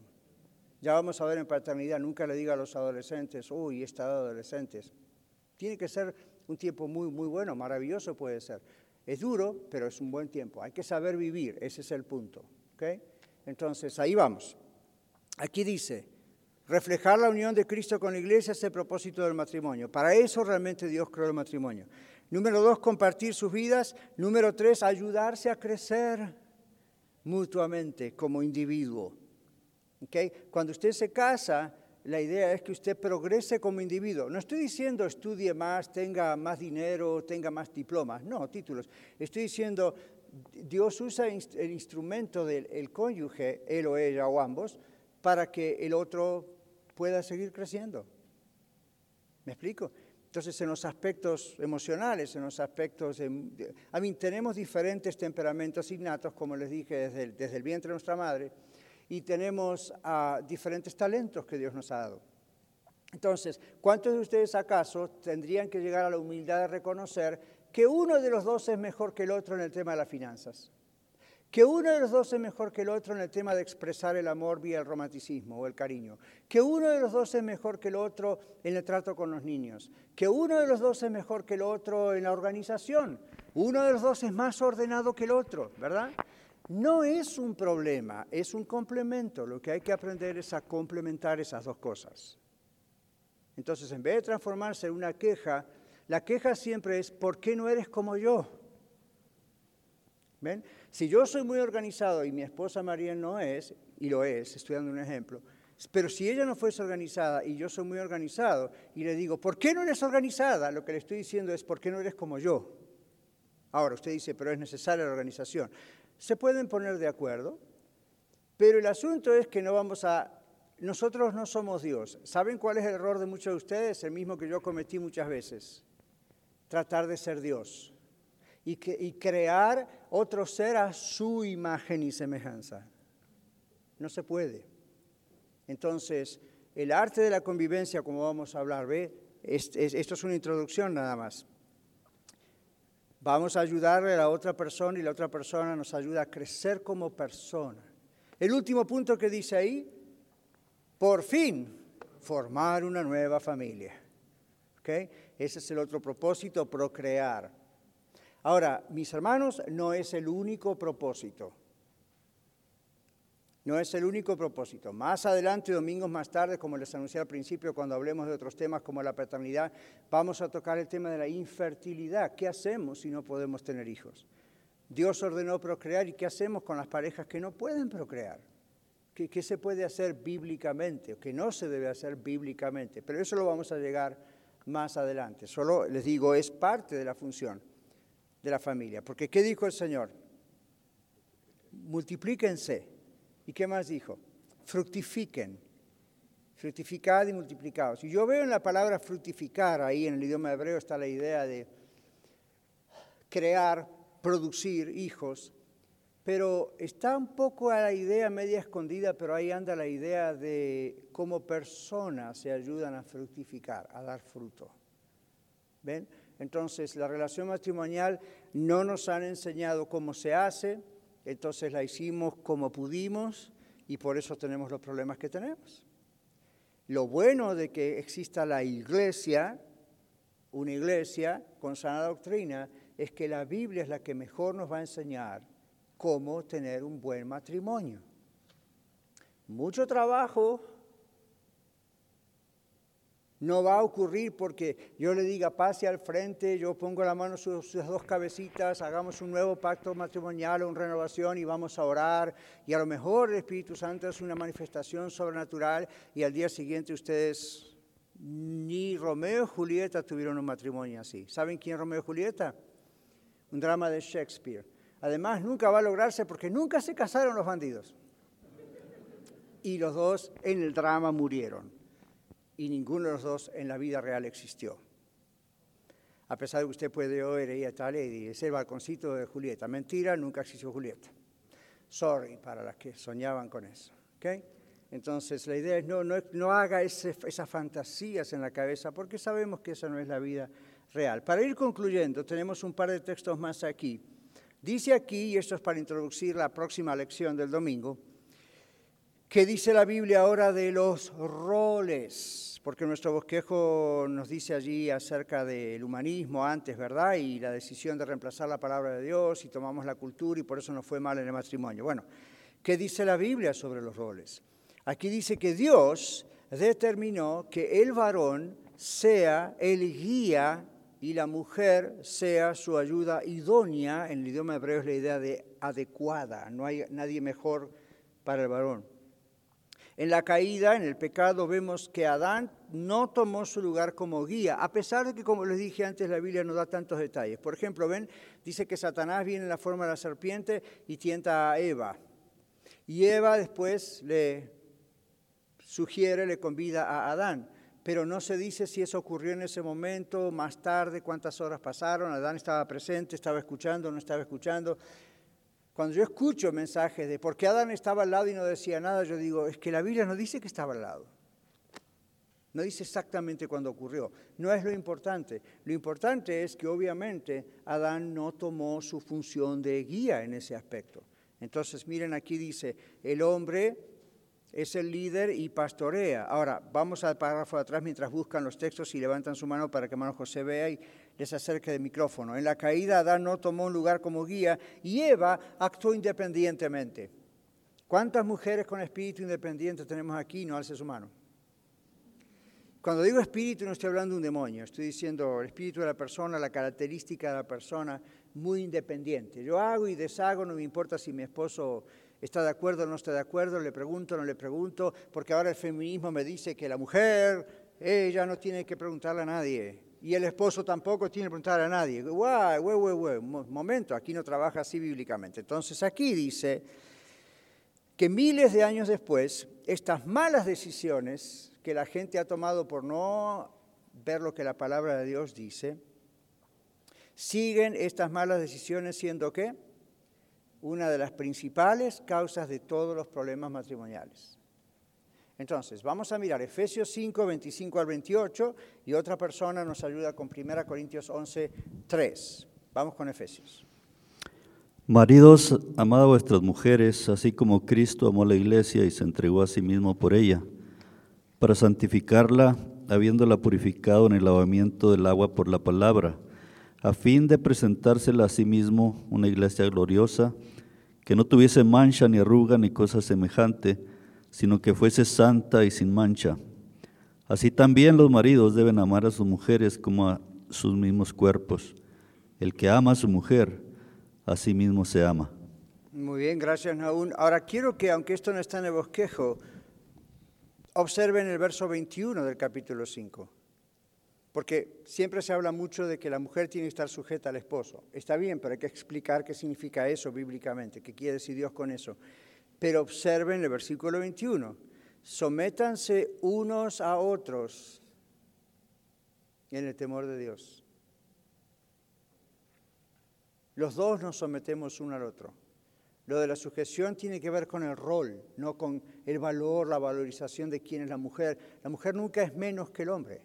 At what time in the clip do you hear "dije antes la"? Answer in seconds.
335.57-336.19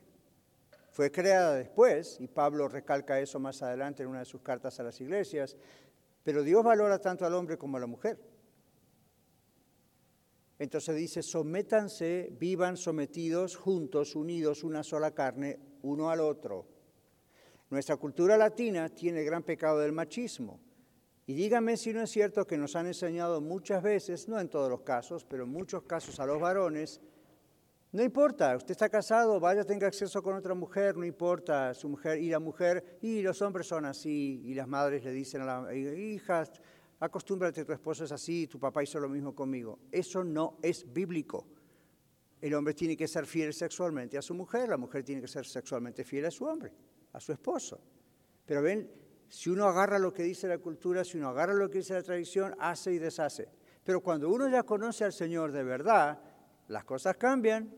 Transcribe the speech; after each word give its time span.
Fue 0.90 1.10
creada 1.10 1.54
después, 1.54 2.18
y 2.20 2.28
Pablo 2.28 2.68
recalca 2.68 3.20
eso 3.20 3.38
más 3.38 3.62
adelante 3.62 4.02
en 4.02 4.08
una 4.08 4.18
de 4.20 4.24
sus 4.24 4.42
cartas 4.42 4.80
a 4.80 4.82
las 4.82 5.00
iglesias, 5.00 5.56
pero 6.22 6.42
Dios 6.42 6.62
valora 6.62 6.98
tanto 6.98 7.24
al 7.24 7.34
hombre 7.34 7.56
como 7.56 7.76
a 7.76 7.80
la 7.80 7.86
mujer. 7.86 8.18
Entonces 10.62 10.94
dice, 10.94 11.24
sométanse, 11.24 12.28
vivan 12.38 12.76
sometidos, 12.76 13.56
juntos, 13.56 14.14
unidos, 14.14 14.62
una 14.62 14.84
sola 14.84 15.10
carne, 15.10 15.58
uno 15.82 16.08
al 16.08 16.20
otro. 16.20 16.68
Nuestra 17.68 17.96
cultura 17.96 18.36
latina 18.36 18.88
tiene 18.88 19.22
el 19.22 19.26
gran 19.26 19.42
pecado 19.42 19.80
del 19.80 19.90
machismo. 19.90 20.60
Y 21.26 21.34
dígame 21.34 21.76
si 21.76 21.92
no 21.92 22.02
es 22.02 22.10
cierto 22.10 22.46
que 22.46 22.56
nos 22.56 22.76
han 22.76 22.86
enseñado 22.86 23.40
muchas 23.40 23.82
veces, 23.82 24.28
no 24.28 24.38
en 24.38 24.48
todos 24.48 24.70
los 24.70 24.82
casos, 24.82 25.24
pero 25.24 25.42
en 25.42 25.50
muchos 25.50 25.82
casos 25.82 26.20
a 26.20 26.26
los 26.26 26.40
varones, 26.40 27.00
no 27.90 28.04
importa, 28.04 28.54
usted 28.54 28.70
está 28.70 28.88
casado, 28.88 29.40
vaya, 29.40 29.64
tenga 29.64 29.88
acceso 29.88 30.22
con 30.22 30.36
otra 30.36 30.54
mujer, 30.54 30.96
no 30.96 31.04
importa, 31.04 31.74
su 31.74 31.88
mujer 31.88 32.18
y 32.20 32.30
la 32.30 32.38
mujer, 32.38 32.98
y 33.02 33.20
los 33.20 33.42
hombres 33.42 33.66
son 33.66 33.84
así, 33.84 34.40
y 34.44 34.54
las 34.54 34.68
madres 34.68 35.02
le 35.02 35.10
dicen 35.10 35.42
a 35.42 35.44
las 35.44 35.74
hijas, 35.74 36.52
acostúmbrate, 37.02 37.64
tu 37.64 37.72
esposo 37.72 38.04
es 38.04 38.12
así, 38.12 38.46
tu 38.46 38.60
papá 38.60 38.82
hizo 38.82 39.00
lo 39.00 39.08
mismo 39.08 39.34
conmigo. 39.34 39.80
Eso 39.90 40.22
no 40.22 40.58
es 40.62 40.90
bíblico. 40.92 41.48
El 42.40 42.54
hombre 42.54 42.74
tiene 42.74 42.96
que 42.96 43.08
ser 43.08 43.26
fiel 43.26 43.52
sexualmente 43.52 44.16
a 44.16 44.22
su 44.22 44.34
mujer, 44.34 44.68
la 44.68 44.76
mujer 44.76 45.02
tiene 45.02 45.20
que 45.20 45.28
ser 45.28 45.44
sexualmente 45.44 46.04
fiel 46.04 46.26
a 46.26 46.30
su 46.30 46.44
hombre, 46.44 46.72
a 47.12 47.18
su 47.18 47.32
esposo. 47.32 47.80
Pero 48.46 48.62
ven, 48.62 48.88
si 49.28 49.50
uno 49.50 49.66
agarra 49.66 49.98
lo 49.98 50.12
que 50.12 50.22
dice 50.22 50.46
la 50.46 50.58
cultura, 50.58 51.04
si 51.04 51.18
uno 51.18 51.28
agarra 51.28 51.54
lo 51.54 51.68
que 51.68 51.78
dice 51.78 51.94
la 51.94 52.02
tradición, 52.02 52.54
hace 52.60 52.92
y 52.92 52.98
deshace. 52.98 53.48
Pero 53.82 54.00
cuando 54.00 54.28
uno 54.30 54.48
ya 54.48 54.62
conoce 54.62 55.04
al 55.04 55.12
Señor 55.12 55.50
de 55.50 55.64
verdad, 55.64 56.20
las 56.68 56.84
cosas 56.84 57.16
cambian. 57.16 57.74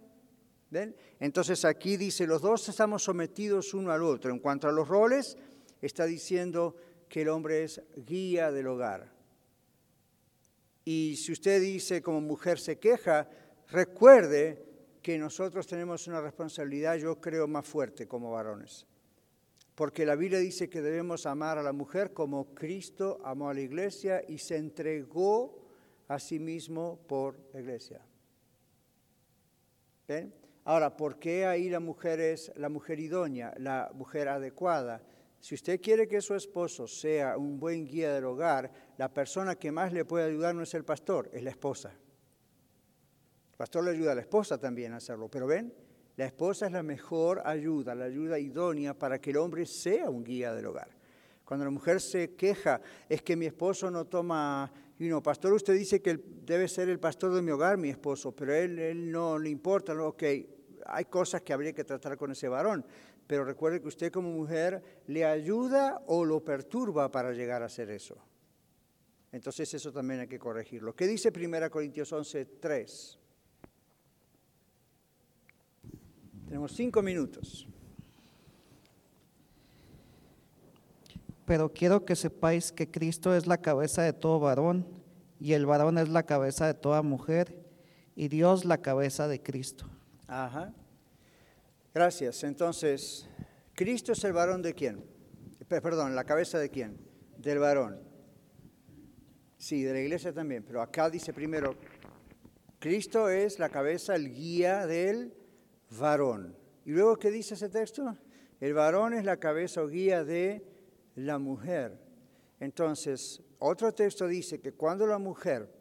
Entonces 1.19 1.65
aquí 1.65 1.97
dice, 1.97 2.27
los 2.27 2.43
dos 2.43 2.69
estamos 2.69 3.03
sometidos 3.03 3.73
uno 3.73 3.91
al 3.91 4.03
otro. 4.03 4.31
En 4.33 4.39
cuanto 4.39 4.69
a 4.69 4.73
los 4.73 4.87
roles, 4.87 5.39
está 5.81 6.05
diciendo 6.05 6.77
que 7.09 7.23
el 7.23 7.29
hombre 7.29 7.63
es 7.63 7.81
guía 7.95 8.51
del 8.51 8.67
hogar. 8.67 9.14
Y 10.85 11.17
si 11.17 11.33
usted 11.33 11.61
dice 11.61 12.03
como 12.03 12.21
mujer 12.21 12.59
se 12.59 12.79
queja, 12.79 13.29
recuerde 13.69 14.63
que 15.03 15.19
nosotros 15.19 15.67
tenemos 15.67 16.07
una 16.07 16.21
responsabilidad, 16.21 16.97
yo 16.97 17.21
creo, 17.21 17.47
más 17.47 17.67
fuerte 17.67 18.07
como 18.07 18.33
varones. 18.33 18.87
Porque 19.75 20.07
la 20.07 20.15
Biblia 20.15 20.39
dice 20.39 20.71
que 20.71 20.83
debemos 20.83 21.27
amar 21.27 21.59
a 21.59 21.63
la 21.63 21.73
mujer 21.73 22.13
como 22.13 22.55
Cristo 22.55 23.21
amó 23.25 23.51
a 23.51 23.55
la 23.55 23.61
iglesia 23.61 24.23
y 24.27 24.39
se 24.39 24.57
entregó 24.57 25.65
a 26.09 26.19
sí 26.19 26.39
mismo 26.39 27.01
por 27.09 27.39
la 27.53 27.61
iglesia. 27.61 28.01
¿Ven? 30.07 30.33
Ahora, 30.65 30.97
¿por 30.97 31.19
qué 31.19 31.45
ahí 31.45 31.69
la 31.69 31.81
mujer 31.81 32.21
es 32.21 32.53
la 32.57 32.69
mujer 32.69 33.01
idónea, 33.01 33.53
la 33.59 33.91
mujer 33.95 34.29
adecuada? 34.29 35.03
Si 35.45 35.55
usted 35.55 35.79
quiere 35.79 36.09
que 36.09 36.23
su 36.23 36.35
esposo 36.35 36.87
sea 36.87 37.37
un 37.37 37.61
buen 37.61 37.85
guía 37.85 38.15
del 38.15 38.25
hogar, 38.25 38.73
la 38.97 39.13
persona 39.13 39.57
que 39.57 39.71
más 39.71 39.93
le 39.93 40.07
puede 40.07 40.25
ayudar 40.25 40.55
no 40.55 40.63
es 40.63 40.73
el 40.73 40.87
pastor, 40.87 41.29
es 41.35 41.43
la 41.43 41.51
esposa. 41.51 41.91
El 41.91 43.57
pastor 43.59 43.85
le 43.85 43.91
ayuda 43.91 44.13
a 44.13 44.15
la 44.15 44.23
esposa 44.23 44.57
también 44.57 44.95
a 44.95 44.97
hacerlo, 44.97 45.29
pero 45.29 45.47
ven, 45.47 45.75
la 46.17 46.25
esposa 46.25 46.65
es 46.65 46.73
la 46.73 46.83
mejor 46.83 47.43
ayuda, 47.45 47.95
la 47.95 48.07
ayuda 48.07 48.39
idónea 48.39 48.99
para 48.99 49.21
que 49.21 49.33
el 49.33 49.37
hombre 49.37 49.67
sea 49.67 50.09
un 50.09 50.25
guía 50.25 50.55
del 50.55 50.65
hogar. 50.65 50.89
Cuando 51.45 51.67
la 51.67 51.71
mujer 51.71 52.01
se 52.01 52.35
queja, 52.37 52.81
es 53.07 53.21
que 53.21 53.37
mi 53.37 53.45
esposo 53.45 53.91
no 53.91 54.07
toma, 54.07 54.73
y 54.99 55.09
no, 55.09 55.23
pastor, 55.23 55.53
usted 55.53 55.75
dice 55.75 56.01
que 56.01 56.19
debe 56.41 56.69
ser 56.69 56.89
el 56.89 56.99
pastor 56.99 57.35
de 57.35 57.43
mi 57.43 57.51
hogar, 57.51 57.77
mi 57.77 57.91
esposo, 57.91 58.33
pero 58.33 58.55
él, 58.55 58.79
él 58.79 59.13
no 59.13 59.39
le 59.39 59.51
importa, 59.51 59.93
ok, 59.93 60.23
hay 60.87 61.05
cosas 61.07 61.43
que 61.43 61.53
habría 61.53 61.75
que 61.75 61.85
tratar 61.85 62.17
con 62.17 62.33
ese 62.33 62.49
varón, 62.49 62.85
pero 63.27 63.45
recuerde 63.45 63.81
que 63.81 63.89
usted 63.89 64.13
como 64.13 64.31
mujer 64.31 64.83
le 65.07 65.25
ayuda 65.25 66.03
o 66.07 66.25
lo 66.25 66.45
perturba 66.45 67.11
para 67.11 67.33
llegar 67.33 67.63
a 67.63 67.67
hacer 67.67 67.91
eso. 67.91 68.17
Entonces 69.33 69.73
eso 69.75 69.93
también 69.93 70.21
hay 70.21 70.29
que 70.29 70.39
corregirlo. 70.39 70.95
¿Qué 70.95 71.07
dice 71.07 71.33
1 71.35 71.71
Corintios 71.71 72.13
11, 72.13 72.45
3? 72.45 73.19
Tenemos 76.47 76.73
cinco 76.73 77.03
minutos. 77.03 77.67
Pero 81.47 81.73
quiero 81.73 82.05
que 82.05 82.17
sepáis 82.17 82.73
que 82.73 82.91
Cristo 82.91 83.35
es 83.35 83.47
la 83.47 83.59
cabeza 83.59 84.03
de 84.03 84.13
todo 84.13 84.41
varón, 84.41 84.87
y 85.41 85.53
el 85.53 85.67
varón 85.67 85.99
es 85.99 86.09
la 86.09 86.23
cabeza 86.23 86.67
de 86.67 86.75
toda 86.75 87.03
mujer, 87.03 87.67
y 88.15 88.29
Dios 88.29 88.65
la 88.65 88.79
cabeza 88.79 89.27
de 89.27 89.43
Cristo. 89.43 89.87
Ajá. 90.27 90.73
Gracias. 91.95 92.43
Entonces, 92.43 93.29
¿Cristo 93.73 94.13
es 94.13 94.25
el 94.25 94.33
varón 94.33 94.63
de 94.63 94.75
quién? 94.75 95.05
Perdón, 95.69 96.17
¿la 96.17 96.25
cabeza 96.25 96.59
de 96.59 96.69
quién? 96.69 96.99
Del 97.39 97.61
varón. 97.61 98.01
Sí, 99.57 99.85
de 99.85 99.93
la 99.93 100.01
iglesia 100.01 100.33
también, 100.33 100.65
pero 100.65 100.83
acá 100.83 101.09
dice 101.09 101.33
primero, 101.33 101.77
Cristo 102.81 103.29
es 103.29 103.61
la 103.61 103.69
cabeza, 103.69 104.17
el 104.17 104.35
guía 104.35 104.89
del 104.89 105.35
varón. 105.99 106.57
¿Y 106.85 106.91
luego 106.91 107.17
qué 107.17 107.31
dice 107.31 107.55
ese 107.55 107.69
texto? 107.69 108.19
El 108.61 108.75
varón 108.75 109.15
es 109.15 109.25
la 109.25 109.39
cabeza 109.39 109.81
o 109.81 109.87
guía 109.87 110.25
de 110.25 110.67
la 111.15 111.39
mujer. 111.39 111.97
Entonces, 112.59 113.41
otro 113.61 113.95
texto 113.95 114.27
dice 114.27 114.61
que 114.61 114.73
cuando 114.73 115.07
la 115.07 115.19
mujer, 115.19 115.73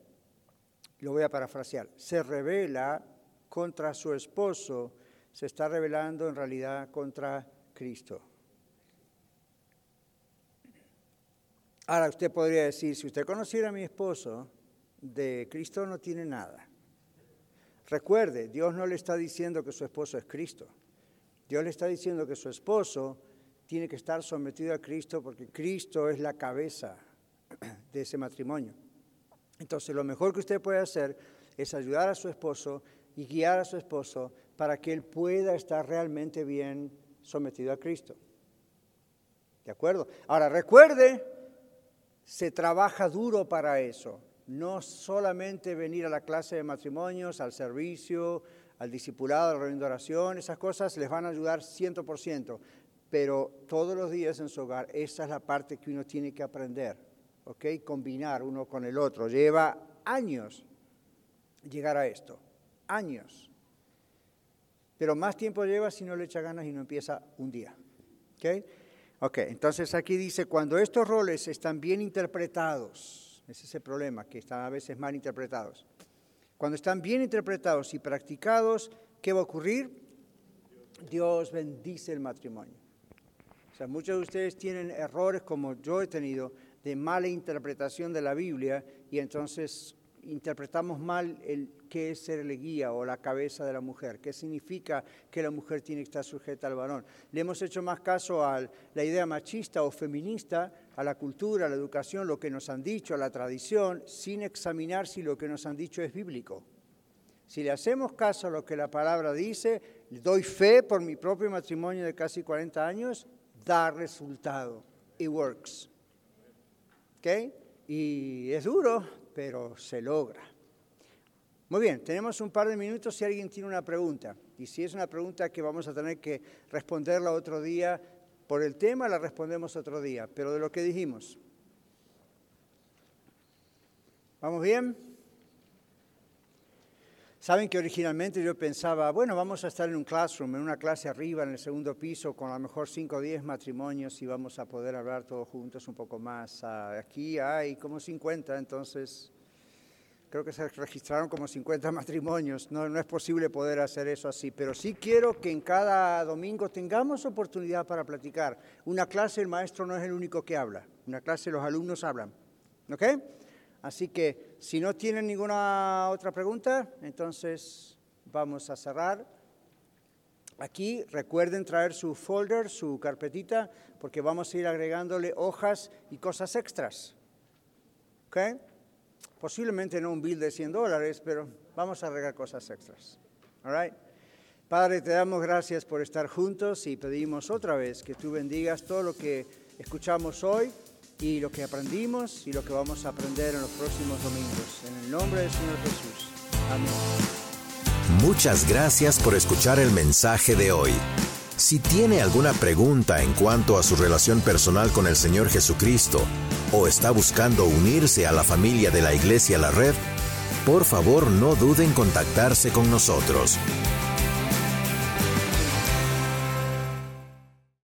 lo 0.99 1.11
voy 1.11 1.23
a 1.23 1.29
parafrasear, 1.29 1.89
se 1.95 2.21
revela 2.21 3.03
contra 3.49 3.95
su 3.95 4.13
esposo, 4.13 4.93
se 5.33 5.47
está 5.47 5.67
rebelando 5.67 6.29
en 6.29 6.35
realidad 6.35 6.89
contra 6.91 7.45
Cristo. 7.73 8.21
Ahora 11.87 12.07
usted 12.07 12.31
podría 12.31 12.65
decir, 12.65 12.95
si 12.95 13.07
usted 13.07 13.25
conociera 13.25 13.69
a 13.69 13.71
mi 13.71 13.83
esposo, 13.83 14.49
de 15.01 15.49
Cristo 15.51 15.85
no 15.85 15.99
tiene 15.99 16.23
nada. 16.23 16.65
Recuerde, 17.87 18.47
Dios 18.47 18.73
no 18.73 18.85
le 18.85 18.95
está 18.95 19.17
diciendo 19.17 19.63
que 19.63 19.73
su 19.73 19.83
esposo 19.83 20.17
es 20.17 20.23
Cristo. 20.23 20.67
Dios 21.49 21.63
le 21.63 21.71
está 21.71 21.87
diciendo 21.87 22.25
que 22.25 22.37
su 22.37 22.49
esposo 22.49 23.17
tiene 23.65 23.89
que 23.89 23.97
estar 23.97 24.23
sometido 24.23 24.73
a 24.73 24.79
Cristo 24.79 25.21
porque 25.21 25.47
Cristo 25.47 26.09
es 26.09 26.19
la 26.19 26.33
cabeza 26.33 26.97
de 27.91 28.01
ese 28.01 28.17
matrimonio. 28.17 28.73
Entonces, 29.59 29.93
lo 29.93 30.03
mejor 30.03 30.31
que 30.31 30.39
usted 30.39 30.61
puede 30.61 30.79
hacer 30.79 31.17
es 31.57 31.73
ayudar 31.73 32.07
a 32.07 32.15
su 32.15 32.29
esposo 32.29 32.81
y 33.15 33.25
guiar 33.25 33.59
a 33.59 33.65
su 33.65 33.77
esposo 33.77 34.31
para 34.57 34.79
que 34.79 34.93
él 34.93 35.03
pueda 35.03 35.55
estar 35.55 35.87
realmente 35.87 36.43
bien 36.43 36.91
sometido 37.21 37.71
a 37.71 37.77
Cristo. 37.77 38.15
¿De 39.65 39.71
acuerdo? 39.71 40.07
Ahora, 40.27 40.49
recuerde, 40.49 41.23
se 42.23 42.51
trabaja 42.51 43.09
duro 43.09 43.47
para 43.47 43.79
eso. 43.79 44.19
No 44.47 44.81
solamente 44.81 45.73
venir 45.73 46.05
a 46.05 46.09
la 46.09 46.21
clase 46.21 46.57
de 46.57 46.63
matrimonios, 46.63 47.39
al 47.39 47.53
servicio, 47.53 48.43
al 48.79 48.91
discipulado, 48.91 49.51
al 49.51 49.59
reunión 49.59 49.79
de 49.79 49.85
oración, 49.85 50.37
esas 50.37 50.57
cosas 50.57 50.95
les 50.97 51.09
van 51.09 51.25
a 51.25 51.29
ayudar 51.29 51.61
100%, 51.61 52.59
pero 53.09 53.51
todos 53.67 53.95
los 53.95 54.11
días 54.11 54.39
en 54.39 54.49
su 54.49 54.61
hogar, 54.61 54.87
esa 54.93 55.23
es 55.23 55.29
la 55.29 55.39
parte 55.39 55.77
que 55.77 55.91
uno 55.91 56.03
tiene 56.03 56.33
que 56.33 56.43
aprender, 56.43 56.97
¿ok? 57.45 57.65
Combinar 57.85 58.43
uno 58.43 58.65
con 58.65 58.83
el 58.83 58.97
otro. 58.97 59.29
Lleva 59.29 59.77
años 60.03 60.65
llegar 61.63 61.95
a 61.95 62.07
esto 62.07 62.39
años. 62.87 63.49
Pero 64.97 65.15
más 65.15 65.35
tiempo 65.35 65.65
lleva 65.65 65.91
si 65.91 66.03
no 66.03 66.15
le 66.15 66.25
echa 66.25 66.41
ganas 66.41 66.65
y 66.65 66.71
no 66.71 66.81
empieza 66.81 67.21
un 67.37 67.51
día. 67.51 67.75
¿Ok? 68.37 68.45
Ok, 69.19 69.37
entonces 69.37 69.93
aquí 69.93 70.17
dice, 70.17 70.47
cuando 70.47 70.77
estos 70.77 71.07
roles 71.07 71.47
están 71.47 71.79
bien 71.79 72.01
interpretados, 72.01 73.41
ese 73.47 73.65
es 73.65 73.75
el 73.75 73.81
problema, 73.81 74.25
que 74.25 74.39
están 74.39 74.61
a 74.61 74.69
veces 74.69 74.97
mal 74.97 75.15
interpretados. 75.15 75.85
Cuando 76.57 76.75
están 76.75 77.01
bien 77.01 77.21
interpretados 77.21 77.93
y 77.93 77.99
practicados, 77.99 78.91
¿qué 79.21 79.31
va 79.31 79.39
a 79.39 79.43
ocurrir? 79.43 80.03
Dios 81.09 81.51
bendice 81.51 82.11
el 82.11 82.19
matrimonio. 82.19 82.75
O 83.71 83.75
sea, 83.75 83.87
muchos 83.87 84.17
de 84.17 84.21
ustedes 84.21 84.57
tienen 84.57 84.91
errores 84.91 85.41
como 85.41 85.73
yo 85.81 86.01
he 86.01 86.07
tenido 86.07 86.51
de 86.83 86.95
mala 86.95 87.27
interpretación 87.27 88.13
de 88.13 88.21
la 88.21 88.33
Biblia 88.33 88.85
y 89.09 89.19
entonces 89.19 89.95
interpretamos 90.25 90.99
mal 90.99 91.39
el 91.43 91.69
qué 91.89 92.11
es 92.11 92.19
ser 92.19 92.39
el 92.39 92.59
guía 92.59 92.91
o 92.91 93.05
la 93.05 93.17
cabeza 93.17 93.65
de 93.65 93.73
la 93.73 93.81
mujer, 93.81 94.19
qué 94.19 94.33
significa 94.33 95.03
que 95.29 95.43
la 95.43 95.51
mujer 95.51 95.81
tiene 95.81 96.01
que 96.01 96.05
estar 96.05 96.23
sujeta 96.23 96.67
al 96.67 96.75
varón. 96.75 97.05
Le 97.31 97.41
hemos 97.41 97.61
hecho 97.61 97.81
más 97.81 97.99
caso 97.99 98.43
a 98.43 98.67
la 98.93 99.03
idea 99.03 99.25
machista 99.25 99.83
o 99.83 99.91
feminista, 99.91 100.73
a 100.95 101.03
la 101.03 101.15
cultura, 101.15 101.67
a 101.67 101.69
la 101.69 101.75
educación, 101.75 102.25
lo 102.27 102.39
que 102.39 102.49
nos 102.49 102.69
han 102.69 102.81
dicho, 102.81 103.13
a 103.13 103.17
la 103.17 103.29
tradición, 103.29 104.03
sin 104.05 104.41
examinar 104.41 105.07
si 105.07 105.21
lo 105.21 105.37
que 105.37 105.47
nos 105.47 105.65
han 105.65 105.77
dicho 105.77 106.01
es 106.01 106.13
bíblico. 106.13 106.63
Si 107.45 107.61
le 107.61 107.71
hacemos 107.71 108.13
caso 108.13 108.47
a 108.47 108.49
lo 108.49 108.65
que 108.65 108.75
la 108.75 108.89
palabra 108.89 109.33
dice, 109.33 109.81
doy 110.09 110.41
fe 110.41 110.81
por 110.81 111.01
mi 111.01 111.15
propio 111.15 111.51
matrimonio 111.51 112.05
de 112.05 112.15
casi 112.15 112.41
40 112.41 112.87
años, 112.87 113.27
da 113.63 113.91
resultado. 113.91 114.83
It 115.17 115.29
works. 115.29 115.89
¿Ok? 117.19 117.27
Y 117.87 118.51
es 118.51 118.63
duro, 118.63 119.03
pero 119.33 119.77
se 119.77 120.01
logra. 120.01 120.41
Muy 121.69 121.81
bien, 121.81 122.03
tenemos 122.03 122.39
un 122.41 122.51
par 122.51 122.67
de 122.67 122.77
minutos 122.77 123.15
si 123.15 123.25
alguien 123.25 123.49
tiene 123.49 123.67
una 123.67 123.81
pregunta. 123.81 124.35
Y 124.57 124.67
si 124.67 124.83
es 124.83 124.93
una 124.93 125.07
pregunta 125.07 125.49
que 125.49 125.61
vamos 125.61 125.87
a 125.87 125.93
tener 125.93 126.19
que 126.19 126.41
responderla 126.69 127.31
otro 127.31 127.61
día 127.61 127.99
por 128.47 128.61
el 128.61 128.75
tema, 128.75 129.09
la 129.09 129.17
respondemos 129.17 129.75
otro 129.75 130.01
día. 130.01 130.27
Pero 130.27 130.53
de 130.53 130.59
lo 130.59 130.71
que 130.71 130.83
dijimos. 130.83 131.39
¿Vamos 134.39 134.61
bien? 134.61 135.12
Saben 137.43 137.67
que 137.67 137.77
originalmente 137.77 138.41
yo 138.41 138.57
pensaba, 138.57 139.11
bueno, 139.11 139.35
vamos 139.35 139.65
a 139.65 139.67
estar 139.67 139.89
en 139.89 139.97
un 139.97 140.05
classroom, 140.05 140.55
en 140.55 140.61
una 140.61 140.77
clase 140.77 141.09
arriba, 141.09 141.43
en 141.43 141.49
el 141.49 141.59
segundo 141.59 141.93
piso, 141.93 142.33
con 142.37 142.49
a 142.49 142.53
lo 142.53 142.59
mejor 142.59 142.87
5 142.87 143.17
o 143.17 143.19
10 143.19 143.43
matrimonios 143.43 144.21
y 144.21 144.25
vamos 144.25 144.59
a 144.59 144.65
poder 144.65 144.95
hablar 144.95 145.25
todos 145.25 145.49
juntos 145.49 145.85
un 145.89 145.93
poco 145.93 146.17
más. 146.19 146.63
Aquí 146.63 147.39
hay 147.39 147.75
como 147.75 147.99
50, 147.99 148.57
entonces 148.57 149.33
creo 150.29 150.45
que 150.45 150.53
se 150.53 150.69
registraron 150.69 151.27
como 151.27 151.45
50 151.45 151.91
matrimonios. 151.91 152.71
No, 152.71 152.87
no 152.87 152.97
es 152.97 153.05
posible 153.05 153.49
poder 153.49 153.81
hacer 153.81 154.07
eso 154.07 154.29
así, 154.29 154.49
pero 154.49 154.73
sí 154.73 154.93
quiero 154.93 155.37
que 155.41 155.51
en 155.51 155.59
cada 155.59 156.23
domingo 156.23 156.71
tengamos 156.71 157.25
oportunidad 157.25 157.85
para 157.85 158.05
platicar. 158.05 158.57
Una 158.85 159.05
clase 159.05 159.41
el 159.41 159.49
maestro 159.49 159.85
no 159.85 159.97
es 159.97 160.03
el 160.03 160.13
único 160.13 160.43
que 160.45 160.55
habla, 160.55 160.87
una 161.05 161.19
clase 161.19 161.51
los 161.51 161.61
alumnos 161.61 162.05
hablan. 162.05 162.31
¿Ok? 162.89 163.03
Así 163.83 164.07
que 164.07 164.55
si 164.59 164.79
no 164.79 164.95
tienen 164.95 165.27
ninguna 165.27 166.09
otra 166.09 166.31
pregunta, 166.31 166.89
entonces 167.01 167.97
vamos 168.25 168.69
a 168.69 168.77
cerrar. 168.77 169.27
Aquí 170.57 171.03
recuerden 171.11 171.65
traer 171.65 171.93
su 171.93 172.15
folder, 172.15 172.69
su 172.69 172.97
carpetita, 172.97 173.69
porque 173.99 174.21
vamos 174.21 174.53
a 174.53 174.57
ir 174.57 174.67
agregándole 174.67 175.33
hojas 175.35 175.91
y 176.09 176.17
cosas 176.17 176.55
extras. 176.55 177.13
¿Ok? 178.27 178.37
Posiblemente 179.41 179.99
no 179.99 180.13
un 180.13 180.21
bill 180.21 180.39
de 180.39 180.49
100 180.49 180.71
dólares, 180.71 181.21
pero 181.23 181.49
vamos 181.75 182.03
a 182.03 182.07
agregar 182.07 182.33
cosas 182.33 182.69
extras. 182.69 183.19
All 183.65 183.73
right? 183.73 183.93
Padre, 184.69 185.01
te 185.01 185.11
damos 185.11 185.41
gracias 185.41 185.83
por 185.83 186.01
estar 186.01 186.27
juntos 186.27 186.87
y 186.87 186.95
pedimos 186.95 187.51
otra 187.51 187.75
vez 187.75 188.01
que 188.01 188.15
tú 188.15 188.31
bendigas 188.31 188.83
todo 188.83 189.03
lo 189.03 189.13
que 189.13 189.45
escuchamos 189.77 190.41
hoy 190.45 190.71
y 191.23 191.39
lo 191.39 191.49
que 191.49 191.63
aprendimos 191.63 192.45
y 192.45 192.51
lo 192.51 192.65
que 192.65 192.73
vamos 192.73 193.05
a 193.05 193.09
aprender 193.09 193.55
en 193.55 193.61
los 193.61 193.69
próximos 193.71 194.21
domingos. 194.23 194.81
En 194.85 195.05
el 195.05 195.11
nombre 195.11 195.41
del 195.41 195.51
Señor 195.51 195.77
Jesús. 195.83 196.27
Amén. 196.69 196.91
Muchas 198.21 198.67
gracias 198.67 199.19
por 199.19 199.33
escuchar 199.33 199.79
el 199.79 199.91
mensaje 199.91 200.55
de 200.55 200.73
hoy. 200.73 200.91
Si 201.55 201.79
tiene 201.79 202.21
alguna 202.21 202.51
pregunta 202.51 203.23
en 203.23 203.31
cuanto 203.33 203.77
a 203.77 203.83
su 203.83 203.95
relación 203.95 204.41
personal 204.41 204.91
con 204.91 205.07
el 205.07 205.15
Señor 205.15 205.49
Jesucristo 205.49 206.21
o 206.73 206.87
está 206.87 207.11
buscando 207.11 207.65
unirse 207.65 208.27
a 208.27 208.33
la 208.33 208.43
familia 208.43 208.91
de 208.91 209.01
la 209.01 209.13
Iglesia 209.13 209.57
La 209.57 209.71
Red, 209.71 209.93
por 210.65 210.83
favor 210.83 211.29
no 211.29 211.55
duden 211.55 211.89
en 211.89 211.93
contactarse 211.93 212.71
con 212.71 212.91
nosotros. 212.91 213.57